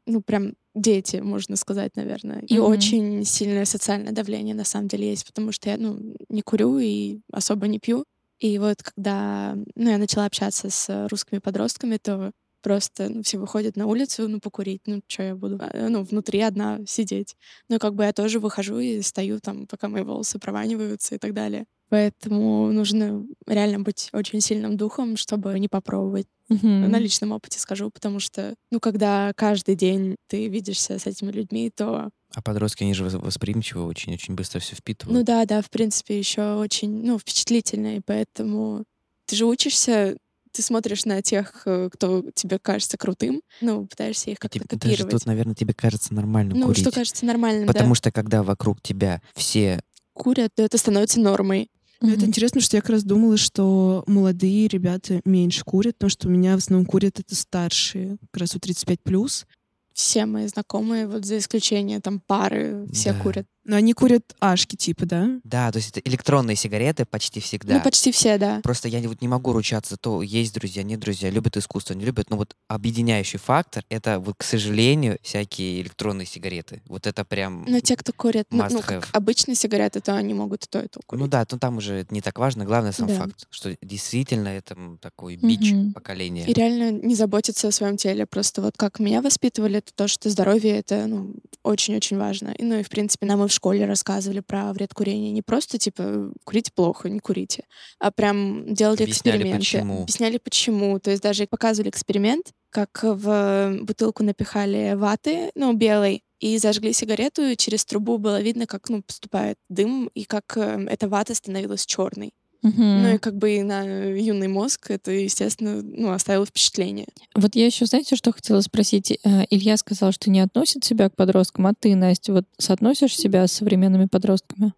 ну, 0.06 0.22
прям 0.22 0.54
дети, 0.74 1.16
можно 1.16 1.56
сказать, 1.56 1.96
наверное. 1.96 2.40
И 2.42 2.56
mm-hmm. 2.56 2.60
очень 2.60 3.24
сильное 3.24 3.64
социальное 3.64 4.12
давление 4.12 4.54
на 4.54 4.64
самом 4.64 4.88
деле 4.88 5.10
есть, 5.10 5.26
потому 5.26 5.52
что 5.52 5.70
я, 5.70 5.76
ну, 5.78 5.98
не 6.28 6.42
курю 6.42 6.78
и 6.78 7.20
особо 7.32 7.66
не 7.66 7.78
пью. 7.78 8.04
И 8.38 8.58
вот 8.58 8.82
когда 8.82 9.56
ну, 9.74 9.90
я 9.90 9.98
начала 9.98 10.26
общаться 10.26 10.68
с 10.70 11.08
русскими 11.08 11.38
подростками, 11.38 11.96
то 11.96 12.32
Просто 12.66 13.08
ну, 13.08 13.22
все 13.22 13.38
выходят 13.38 13.76
на 13.76 13.86
улицу, 13.86 14.26
ну, 14.26 14.40
покурить. 14.40 14.82
Ну, 14.86 15.00
что 15.06 15.22
я 15.22 15.36
буду, 15.36 15.56
а, 15.60 15.88
ну, 15.88 16.02
внутри 16.02 16.40
одна 16.40 16.80
сидеть. 16.84 17.36
Ну, 17.68 17.78
как 17.78 17.94
бы 17.94 18.02
я 18.02 18.12
тоже 18.12 18.40
выхожу 18.40 18.80
и 18.80 19.02
стою 19.02 19.38
там, 19.38 19.68
пока 19.68 19.88
мои 19.88 20.02
волосы 20.02 20.40
прованиваются 20.40 21.14
и 21.14 21.18
так 21.18 21.32
далее. 21.32 21.66
Поэтому 21.88 22.72
нужно 22.72 23.24
реально 23.46 23.80
быть 23.80 24.10
очень 24.12 24.40
сильным 24.40 24.76
духом, 24.76 25.16
чтобы 25.16 25.58
не 25.58 25.68
попробовать. 25.68 26.26
Mm-hmm. 26.50 26.88
На 26.88 26.98
личном 26.98 27.32
опыте 27.32 27.58
скажу, 27.58 27.90
потому 27.90 28.20
что, 28.20 28.54
ну, 28.70 28.78
когда 28.80 29.32
каждый 29.36 29.74
день 29.74 30.16
ты 30.28 30.48
видишься 30.48 30.98
с 30.98 31.06
этими 31.06 31.32
людьми, 31.32 31.70
то 31.74 32.10
а 32.34 32.42
подростки, 32.42 32.82
они 32.82 32.92
же 32.92 33.04
восприимчивы 33.04 33.84
очень, 33.84 34.12
очень 34.12 34.34
быстро 34.34 34.58
все 34.60 34.76
впитывают. 34.76 35.18
Ну 35.18 35.24
да, 35.24 35.44
да, 35.46 35.62
в 35.62 35.70
принципе, 35.70 36.18
еще 36.18 36.54
очень, 36.54 37.04
ну, 37.04 37.18
впечатлительные, 37.18 38.02
поэтому 38.04 38.84
ты 39.26 39.36
же 39.36 39.46
учишься 39.46 40.16
ты 40.52 40.62
смотришь 40.62 41.04
на 41.04 41.20
тех, 41.20 41.62
э, 41.66 41.90
кто 41.92 42.24
тебе 42.34 42.58
кажется 42.58 42.96
крутым, 42.96 43.42
ну, 43.60 43.86
пытаешься 43.86 44.30
их 44.30 44.38
как-то 44.38 44.60
копировать. 44.60 45.00
Даже 45.00 45.10
тут, 45.10 45.26
наверное, 45.26 45.54
тебе 45.54 45.74
кажется 45.74 46.14
нормальным 46.14 46.58
ну, 46.58 46.66
курить. 46.68 46.80
что 46.80 46.90
кажется 46.90 47.26
нормальным, 47.26 47.66
Потому 47.66 47.90
да. 47.90 47.94
что 47.94 48.10
когда 48.10 48.42
вокруг 48.42 48.80
тебя 48.80 49.20
все 49.34 49.80
курят, 50.14 50.54
то 50.54 50.62
это 50.62 50.78
становится 50.78 51.20
нормой. 51.20 51.68
Mm-hmm. 52.00 52.12
Это 52.14 52.26
интересно, 52.26 52.60
что 52.60 52.76
я 52.76 52.82
как 52.82 52.90
раз 52.90 53.04
думала, 53.04 53.36
что 53.36 54.04
молодые 54.06 54.68
ребята 54.68 55.20
меньше 55.24 55.64
курят, 55.64 55.96
потому 55.96 56.10
что 56.10 56.28
у 56.28 56.30
меня 56.30 56.54
в 56.54 56.58
основном 56.58 56.86
курят 56.86 57.18
это 57.20 57.34
старшие, 57.34 58.18
как 58.32 58.40
раз 58.40 58.54
у 58.54 58.60
35 58.60 59.00
плюс. 59.02 59.46
Все 59.92 60.26
мои 60.26 60.46
знакомые, 60.46 61.06
вот 61.06 61.24
за 61.24 61.38
исключением 61.38 62.02
там 62.02 62.20
пары, 62.20 62.86
все 62.92 63.12
Да. 63.12 63.20
курят. 63.20 63.46
Но 63.66 63.76
они 63.76 63.92
курят 63.94 64.34
ашки, 64.40 64.76
типа, 64.76 65.06
да? 65.06 65.28
Да, 65.42 65.72
то 65.72 65.78
есть 65.78 65.90
это 65.96 66.08
электронные 66.08 66.54
сигареты 66.56 67.04
почти 67.04 67.40
всегда. 67.40 67.74
Ну, 67.74 67.82
почти 67.82 68.12
все, 68.12 68.38
да. 68.38 68.60
Просто 68.62 68.88
я 68.88 69.00
вот 69.08 69.20
не 69.20 69.28
могу 69.28 69.52
ручаться, 69.52 69.96
то 69.96 70.22
есть 70.22 70.54
друзья, 70.54 70.84
нет 70.84 71.00
друзья, 71.00 71.30
любят 71.30 71.56
искусство, 71.56 71.94
не 71.94 72.04
любят. 72.04 72.30
Но 72.30 72.36
вот 72.36 72.54
объединяющий 72.68 73.38
фактор— 73.40 73.84
это 73.88 74.20
вот, 74.20 74.36
к 74.38 74.44
сожалению, 74.44 75.18
всякие 75.22 75.80
электронные 75.82 76.26
сигареты. 76.26 76.80
Вот 76.86 77.06
это 77.08 77.24
прям... 77.24 77.64
Но 77.66 77.80
те, 77.80 77.96
кто 77.96 78.12
курят, 78.12 78.46
ну, 78.50 78.64
ну, 78.70 78.82
как 78.82 79.08
обычные 79.12 79.56
сигареты, 79.56 80.00
то 80.00 80.14
они 80.14 80.32
могут 80.32 80.68
то, 80.70 80.80
и 80.80 80.86
то 80.86 81.00
курить. 81.04 81.20
Ну 81.22 81.28
да, 81.28 81.44
то 81.44 81.58
там 81.58 81.78
уже 81.78 81.94
это 81.94 82.14
не 82.14 82.20
так 82.20 82.38
важно. 82.38 82.64
Главное 82.64 82.92
сам 82.92 83.08
Да. 83.08 83.14
факт, 83.14 83.46
что 83.50 83.76
действительно 83.82 84.48
это 84.48 84.76
такой 85.00 85.36
бич 85.36 85.72
Мгм. 85.72 85.92
поколения. 85.92 86.46
И 86.46 86.52
реально 86.52 86.92
не 86.92 87.16
заботиться 87.16 87.66
о 87.66 87.72
своем 87.72 87.96
теле. 87.96 88.26
Просто 88.26 88.62
вот 88.62 88.76
как 88.76 89.00
меня 89.00 89.22
воспитывали, 89.22 89.78
это 89.78 89.92
то, 89.92 90.06
что 90.06 90.30
здоровье— 90.30 90.78
это 90.78 91.06
ну, 91.06 91.34
очень-очень 91.64 92.16
важно. 92.16 92.50
И, 92.50 92.62
ну 92.62 92.78
и, 92.78 92.82
в 92.84 92.88
принципе, 92.88 93.26
нам 93.26 93.44
и 93.44 93.48
в 93.48 93.52
школе 93.56 93.84
рассказывали 93.86 94.40
про 94.40 94.72
вред 94.72 94.94
курения. 94.94 95.32
Не 95.32 95.42
просто, 95.42 95.78
типа, 95.78 96.30
курить 96.44 96.72
плохо, 96.72 97.10
не 97.10 97.20
курите, 97.20 97.64
а 97.98 98.10
прям 98.10 98.72
делали 98.74 99.02
Объясняли, 99.02 99.38
эксперименты. 99.38 99.58
почему. 99.58 100.02
Объясняли, 100.02 100.38
почему. 100.38 101.00
То 101.00 101.10
есть 101.10 101.22
даже 101.22 101.46
показывали 101.46 101.90
эксперимент, 101.90 102.52
как 102.70 103.00
в 103.02 103.78
бутылку 103.82 104.22
напихали 104.22 104.94
ваты, 104.94 105.50
ну, 105.54 105.72
белой, 105.72 106.22
и 106.38 106.58
зажгли 106.58 106.92
сигарету, 106.92 107.42
и 107.42 107.56
через 107.56 107.84
трубу 107.84 108.18
было 108.18 108.40
видно, 108.40 108.66
как 108.66 108.88
ну, 108.88 109.02
поступает 109.02 109.56
дым, 109.68 110.10
и 110.14 110.24
как 110.24 110.56
э, 110.56 110.86
эта 110.88 111.08
вата 111.08 111.34
становилась 111.34 111.86
черной. 111.86 112.34
Мгм. 112.62 113.02
Ну 113.02 113.14
и 113.14 113.18
как 113.18 113.36
бы 113.36 113.56
и 113.56 113.62
на 113.62 113.82
юный 113.84 114.48
мозг 114.48 114.90
это, 114.90 115.10
естественно, 115.10 115.82
ну, 115.82 116.10
оставило 116.10 116.46
впечатление. 116.46 117.06
Вот 117.34 117.54
я 117.54 117.66
еще, 117.66 117.86
знаете, 117.86 118.16
что 118.16 118.32
хотела 118.32 118.60
спросить? 118.60 119.12
Э, 119.24 119.44
Илья 119.50 119.76
сказал, 119.76 120.12
что 120.12 120.30
не 120.30 120.40
относит 120.40 120.84
себя 120.84 121.08
к 121.08 121.16
подросткам, 121.16 121.66
а 121.66 121.74
ты, 121.78 121.94
Настя, 121.94 122.32
вот 122.32 122.44
соотносишь 122.58 123.16
себя 123.16 123.46
с 123.46 123.52
современными 123.52 124.06
подростками? 124.06 124.72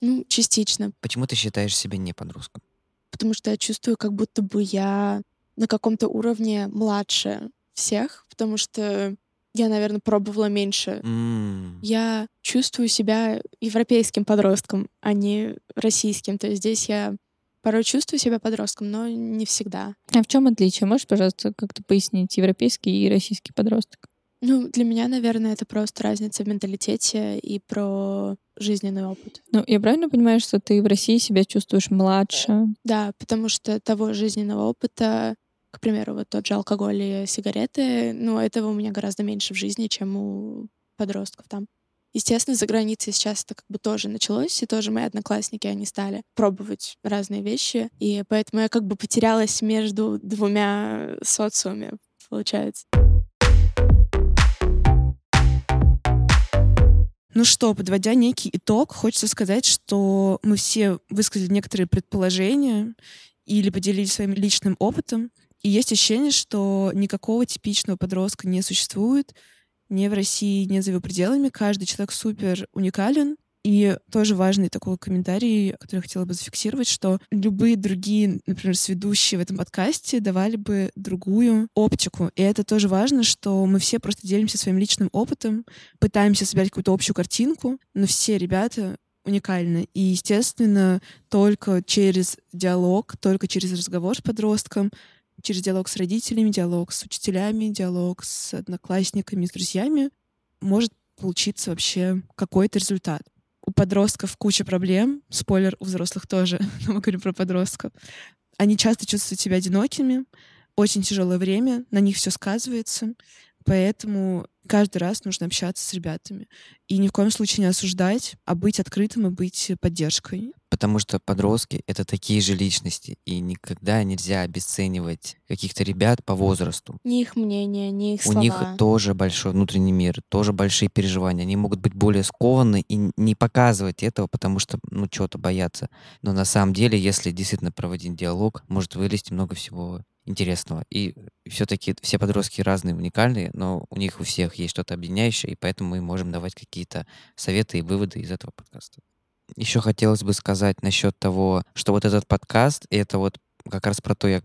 Ну, 0.00 0.24
частично. 0.28 0.92
Почему 1.00 1.26
ты 1.26 1.36
считаешь 1.36 1.76
себя 1.76 1.98
не 1.98 2.12
подростком? 2.12 2.62
Потому 3.10 3.34
что 3.34 3.50
я 3.50 3.56
чувствую, 3.56 3.96
как 3.96 4.12
будто 4.12 4.42
бы 4.42 4.62
я 4.62 5.22
на 5.56 5.66
каком-то 5.66 6.08
уровне 6.08 6.68
младше 6.68 7.50
всех, 7.72 8.26
потому 8.28 8.56
что 8.56 9.16
я, 9.56 9.68
наверное, 9.68 10.00
пробовала 10.00 10.48
меньше. 10.48 11.00
М, 11.02 11.78
Я 11.82 12.26
чувствую 12.42 12.88
себя 12.88 13.40
европейским 13.60 14.24
подростком, 14.24 14.88
а 15.00 15.12
не 15.12 15.56
российским. 15.74 16.38
То 16.38 16.46
есть 16.46 16.58
здесь 16.62 16.88
я 16.88 17.14
порой 17.62 17.82
чувствую 17.84 18.20
себя 18.20 18.38
подростком, 18.38 18.90
но 18.90 19.08
не 19.08 19.44
всегда. 19.44 19.94
А 20.14 20.22
в 20.22 20.26
чем 20.26 20.46
отличие? 20.46 20.86
Можешь, 20.86 21.06
пожалуйста, 21.06 21.52
как-то 21.56 21.82
пояснить 21.82 22.36
европейский 22.36 23.04
и 23.04 23.10
российский 23.10 23.52
подросток? 23.52 24.06
Ну, 24.42 24.68
для 24.68 24.84
меня, 24.84 25.08
наверное, 25.08 25.54
это 25.54 25.64
просто 25.66 26.02
разница 26.04 26.44
в 26.44 26.48
менталитете 26.48 27.38
и 27.38 27.58
про 27.58 28.36
жизненный 28.58 29.06
опыт. 29.06 29.42
Ну, 29.50 29.64
я 29.66 29.80
правильно 29.80 30.08
понимаю, 30.08 30.40
что 30.40 30.60
ты 30.60 30.82
в 30.82 30.86
России 30.86 31.18
себя 31.18 31.44
чувствуешь 31.44 31.90
младше? 31.90 32.66
Да, 32.84 33.12
потому 33.18 33.48
что 33.48 33.80
того 33.80 34.12
жизненного 34.12 34.68
опыта, 34.68 35.34
к 35.70 35.80
примеру, 35.80 36.14
вот 36.14 36.28
тот 36.28 36.46
же 36.46 36.54
алкоголь 36.54 37.02
и 37.02 37.26
сигареты, 37.26 38.12
ну, 38.12 38.38
этого 38.38 38.68
у 38.68 38.74
меня 38.74 38.92
гораздо 38.92 39.22
меньше 39.22 39.54
в 39.54 39.56
жизни, 39.56 39.88
чем 39.88 40.16
у 40.16 40.66
подростков 40.96 41.46
там. 41.48 41.66
Естественно, 42.12 42.56
за 42.56 42.66
границей 42.66 43.12
сейчас 43.12 43.44
это 43.44 43.56
как 43.56 43.66
бы 43.68 43.78
тоже 43.78 44.08
началось, 44.08 44.62
и 44.62 44.66
тоже 44.66 44.90
мои 44.90 45.04
одноклассники, 45.04 45.66
они 45.66 45.84
стали 45.84 46.22
пробовать 46.34 46.96
разные 47.02 47.42
вещи, 47.42 47.90
и 47.98 48.24
поэтому 48.26 48.62
я 48.62 48.70
как 48.70 48.84
бы 48.86 48.96
потерялась 48.96 49.60
между 49.60 50.18
двумя 50.22 51.16
социумами, 51.22 51.92
получается. 52.30 52.86
Ну 57.34 57.44
что, 57.44 57.74
подводя 57.74 58.14
некий 58.14 58.48
итог, 58.50 58.94
хочется 58.94 59.28
сказать, 59.28 59.66
что 59.66 60.38
мы 60.42 60.56
все 60.56 61.00
высказали 61.10 61.52
некоторые 61.52 61.86
предположения 61.86 62.94
или 63.44 63.68
поделились 63.68 64.14
своим 64.14 64.32
личным 64.32 64.74
опытом. 64.78 65.30
И 65.62 65.68
есть 65.68 65.92
ощущение, 65.92 66.30
что 66.30 66.90
никакого 66.94 67.46
типичного 67.46 67.96
подростка 67.96 68.48
не 68.48 68.62
существует 68.62 69.34
ни 69.88 70.08
в 70.08 70.12
России, 70.12 70.64
ни 70.64 70.80
за 70.80 70.90
его 70.90 71.00
пределами. 71.00 71.48
Каждый 71.48 71.86
человек 71.86 72.12
супер 72.12 72.66
уникален, 72.72 73.36
и 73.66 73.96
тоже 74.12 74.36
важный 74.36 74.68
такой 74.68 74.96
комментарий, 74.96 75.72
который 75.72 75.96
я 75.96 76.02
хотела 76.02 76.24
бы 76.24 76.34
зафиксировать, 76.34 76.86
что 76.86 77.18
любые 77.32 77.74
другие, 77.74 78.38
например, 78.46 78.76
сведущие 78.76 79.40
в 79.40 79.42
этом 79.42 79.56
подкасте 79.56 80.20
давали 80.20 80.54
бы 80.54 80.92
другую 80.94 81.66
оптику. 81.74 82.30
И 82.36 82.42
это 82.42 82.62
тоже 82.62 82.86
важно, 82.86 83.24
что 83.24 83.66
мы 83.66 83.80
все 83.80 83.98
просто 83.98 84.24
делимся 84.24 84.56
своим 84.56 84.78
личным 84.78 85.08
опытом, 85.10 85.66
пытаемся 85.98 86.46
собирать 86.46 86.70
какую-то 86.70 86.94
общую 86.94 87.16
картинку, 87.16 87.80
но 87.92 88.06
все 88.06 88.38
ребята 88.38 88.98
уникальны. 89.24 89.88
И, 89.94 90.00
естественно, 90.00 91.02
только 91.28 91.82
через 91.84 92.38
диалог, 92.52 93.16
только 93.16 93.48
через 93.48 93.72
разговор 93.72 94.16
с 94.16 94.22
подростком, 94.22 94.92
через 95.42 95.62
диалог 95.62 95.88
с 95.88 95.96
родителями, 95.96 96.50
диалог 96.50 96.92
с 96.92 97.02
учителями, 97.02 97.68
диалог 97.68 98.24
с 98.24 98.54
одноклассниками, 98.54 99.46
с 99.46 99.50
друзьями 99.50 100.10
может 100.60 100.92
получиться 101.16 101.70
вообще 101.70 102.22
какой-то 102.34 102.78
результат 102.78 103.22
у 103.66 103.72
подростков 103.72 104.36
куча 104.36 104.64
проблем. 104.64 105.22
Спойлер, 105.28 105.76
у 105.80 105.84
взрослых 105.84 106.26
тоже, 106.26 106.60
но 106.86 106.94
мы 106.94 107.00
говорим 107.00 107.20
про 107.20 107.32
подростков. 107.32 107.92
Они 108.56 108.78
часто 108.78 109.04
чувствуют 109.04 109.40
себя 109.40 109.56
одинокими, 109.56 110.24
очень 110.76 111.02
тяжелое 111.02 111.38
время, 111.38 111.84
на 111.90 111.98
них 111.98 112.16
все 112.16 112.30
сказывается. 112.30 113.14
Поэтому 113.64 114.46
каждый 114.68 114.98
раз 114.98 115.24
нужно 115.24 115.46
общаться 115.46 115.84
с 115.84 115.92
ребятами. 115.92 116.48
И 116.86 116.98
ни 116.98 117.08
в 117.08 117.12
коем 117.12 117.30
случае 117.30 117.64
не 117.64 117.70
осуждать, 117.70 118.36
а 118.44 118.54
быть 118.54 118.78
открытым 118.78 119.26
и 119.26 119.30
быть 119.30 119.72
поддержкой. 119.80 120.52
Потому 120.68 120.98
что 120.98 121.20
подростки— 121.20 121.82
это 121.86 122.04
такие 122.04 122.40
же 122.40 122.54
личности, 122.54 123.18
и 123.24 123.38
никогда 123.40 124.02
нельзя 124.02 124.40
обесценивать 124.40 125.36
каких-то 125.46 125.84
ребят 125.84 126.24
по 126.24 126.34
возрасту. 126.34 126.98
Ни 127.04 127.20
их 127.20 127.36
мнение, 127.36 127.92
ни 127.92 128.14
их 128.14 128.20
У 128.26 128.32
слова. 128.32 128.40
них 128.40 128.54
тоже 128.76 129.14
большой 129.14 129.52
внутренний 129.52 129.92
мир, 129.92 130.20
тоже 130.28 130.52
большие 130.52 130.88
переживания. 130.88 131.42
Они 131.44 131.56
могут 131.56 131.80
быть 131.80 131.94
более 131.94 132.24
скованы 132.24 132.84
и 132.88 133.10
не 133.16 133.34
показывать 133.36 134.02
этого, 134.02 134.26
потому 134.26 134.58
что, 134.58 134.78
ну, 134.90 135.06
чего-то 135.06 135.38
боятся. 135.38 135.88
Но 136.22 136.32
на 136.32 136.44
самом 136.44 136.74
деле, 136.74 136.98
если 136.98 137.30
действительно 137.30 137.70
проводить 137.70 138.16
диалог, 138.16 138.64
может 138.68 138.96
вылезти 138.96 139.32
много 139.32 139.54
всего 139.54 140.02
интересного. 140.26 140.84
И 140.90 141.14
все-таки 141.48 141.94
все 142.02 142.18
подростки 142.18 142.60
разные, 142.60 142.94
уникальные, 142.94 143.50
но 143.54 143.86
у 143.88 143.96
них 143.96 144.20
у 144.20 144.24
всех 144.24 144.56
есть 144.56 144.72
что-то 144.72 144.94
объединяющее, 144.94 145.52
и 145.52 145.56
поэтому 145.56 145.90
мы 145.90 146.00
можем 146.00 146.32
давать 146.32 146.54
какие-то 146.54 147.06
советы 147.36 147.78
и 147.78 147.82
выводы 147.82 148.20
из 148.20 148.30
этого 148.30 148.50
подкаста. 148.50 149.00
Еще 149.54 149.80
хотелось 149.80 150.22
бы 150.22 150.32
сказать 150.32 150.82
насчет 150.82 151.16
того, 151.18 151.62
что 151.74 151.92
вот 151.92 152.04
этот 152.04 152.26
подкаст, 152.26 152.86
это 152.90 153.18
вот 153.18 153.38
как 153.70 153.86
раз 153.86 154.00
про 154.00 154.14
то, 154.14 154.28
я, 154.28 154.42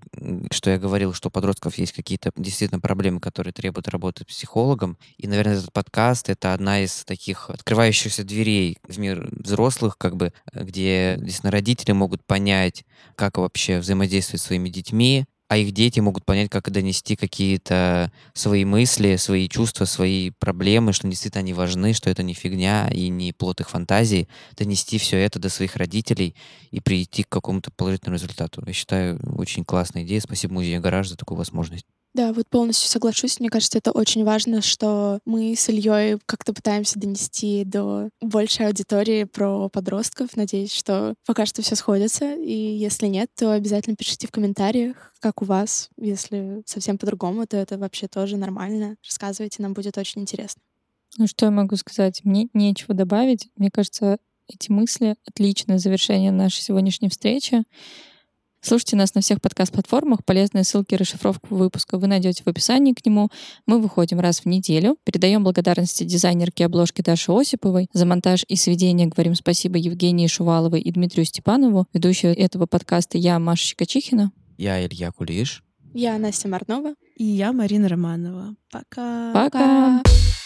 что 0.51 0.69
я 0.69 0.77
говорил, 0.77 1.13
что 1.13 1.29
у 1.29 1.31
подростков 1.31 1.77
есть 1.77 1.93
какие-то 1.93 2.31
действительно 2.35 2.79
проблемы, 2.79 3.19
которые 3.19 3.53
требуют 3.53 3.87
работы 3.87 4.25
психологом. 4.25 4.97
И, 5.17 5.27
наверное, 5.27 5.57
этот 5.57 5.71
подкаст— 5.71 6.29
это 6.29 6.53
одна 6.53 6.81
из 6.81 7.03
таких 7.05 7.49
открывающихся 7.49 8.23
дверей 8.23 8.77
в 8.87 8.97
мир 8.99 9.27
взрослых, 9.31 9.97
как 9.97 10.15
бы, 10.15 10.33
где 10.53 11.17
действительно 11.17 11.51
родители 11.51 11.91
могут 11.91 12.23
понять, 12.25 12.83
как 13.15 13.37
вообще 13.37 13.79
взаимодействовать 13.79 14.41
с 14.41 14.45
своими 14.45 14.69
детьми, 14.69 15.25
а 15.51 15.57
их 15.57 15.73
дети 15.73 15.99
могут 15.99 16.23
понять, 16.23 16.49
как 16.49 16.71
донести 16.71 17.17
какие-то 17.17 18.09
свои 18.33 18.63
мысли, 18.63 19.17
свои 19.17 19.49
чувства, 19.49 19.83
свои 19.83 20.29
проблемы, 20.29 20.93
что 20.93 21.09
действительно 21.09 21.41
они 21.41 21.51
важны, 21.51 21.91
что 21.91 22.09
это 22.09 22.23
не 22.23 22.33
фигня 22.33 22.87
и 22.87 23.09
не 23.09 23.33
плод 23.33 23.59
их 23.59 23.69
фантазии, 23.69 24.29
донести 24.55 24.97
все 24.97 25.17
это 25.17 25.39
до 25.39 25.49
своих 25.49 25.75
родителей 25.75 26.35
и 26.69 26.79
прийти 26.79 27.23
к 27.23 27.27
какому-то 27.27 27.69
положительному 27.69 28.15
результату. 28.15 28.63
Я 28.65 28.71
считаю, 28.71 29.19
очень 29.37 29.65
классная 29.65 30.03
идея. 30.03 30.21
Спасибо 30.21 30.53
Музею 30.53 30.79
Гараж 30.79 31.09
за 31.09 31.17
такую 31.17 31.37
возможность. 31.37 31.85
Да, 32.13 32.33
вот 32.33 32.47
полностью 32.49 32.89
соглашусь. 32.89 33.39
Мне 33.39 33.49
кажется, 33.49 33.77
это 33.77 33.91
очень 33.91 34.25
важно, 34.25 34.61
что 34.61 35.19
мы 35.25 35.55
с 35.55 35.69
Ильей 35.69 36.19
как-то 36.25 36.53
пытаемся 36.53 36.99
донести 36.99 37.63
до 37.63 38.09
большей 38.19 38.67
аудитории 38.67 39.23
про 39.23 39.69
подростков. 39.69 40.35
Надеюсь, 40.35 40.73
что 40.73 41.15
пока 41.25 41.45
что 41.45 41.61
все 41.61 41.75
сходится. 41.75 42.33
И 42.33 42.53
если 42.53 43.07
нет, 43.07 43.29
то 43.35 43.53
обязательно 43.53 43.95
пишите 43.95 44.27
в 44.27 44.31
комментариях, 44.31 45.13
как 45.19 45.41
у 45.41 45.45
вас. 45.45 45.89
Если 45.97 46.63
совсем 46.65 46.97
по-другому, 46.97 47.47
то 47.47 47.55
это 47.55 47.77
вообще 47.77 48.07
тоже 48.07 48.35
нормально. 48.35 48.97
Рассказывайте, 49.07 49.61
нам 49.61 49.73
будет 49.73 49.97
очень 49.97 50.21
интересно. 50.21 50.61
Ну 51.17 51.27
что 51.27 51.45
я 51.45 51.51
могу 51.51 51.77
сказать? 51.77 52.21
Мне 52.25 52.49
нечего 52.53 52.93
добавить. 52.93 53.49
Мне 53.55 53.71
кажется, 53.71 54.17
эти 54.47 54.69
мысли— 54.69 55.15
отличное 55.25 55.77
завершение 55.77 56.31
нашей 56.31 56.61
сегодняшней 56.61 57.09
встречи. 57.09 57.63
Слушайте 58.63 58.95
нас 58.95 59.15
на 59.15 59.21
всех 59.21 59.41
подкаст-платформах. 59.41 60.23
Полезные 60.23 60.63
ссылки 60.63 60.93
и 60.93 60.97
расшифровку 60.97 61.55
выпуска 61.55 61.97
вы 61.97 62.05
найдете 62.05 62.43
в 62.43 62.47
описании 62.47 62.93
к 62.93 63.03
нему. 63.03 63.29
Мы 63.65 63.81
выходим 63.81 64.19
раз 64.19 64.41
в 64.41 64.45
неделю. 64.45 64.97
Передаем 65.03 65.43
благодарности 65.43 66.03
дизайнерке 66.03 66.65
обложки 66.65 67.01
Даши 67.01 67.31
Осиповой. 67.31 67.87
За 67.91 68.05
монтаж 68.05 68.45
и 68.47 68.55
сведение 68.55 69.07
говорим 69.07 69.33
спасибо 69.33 69.79
Евгении 69.79 70.27
Шуваловой 70.27 70.79
и 70.79 70.91
Дмитрию 70.91 71.25
Степанову. 71.25 71.87
Ведущая 71.91 72.33
этого 72.33 72.67
подкаста 72.67 73.17
я, 73.17 73.39
Маша 73.39 73.65
Щекочихина. 73.65 74.31
Я 74.59 74.85
Илья 74.85 75.11
Кулиш. 75.11 75.63
Я 75.93 76.19
Настя 76.19 76.47
Марнова. 76.47 76.93
И 77.17 77.25
я 77.25 77.53
Марина 77.53 77.89
Романова. 77.89 78.55
Пока. 78.69 79.33
Пока. 79.33 80.03
Пока. 80.03 80.40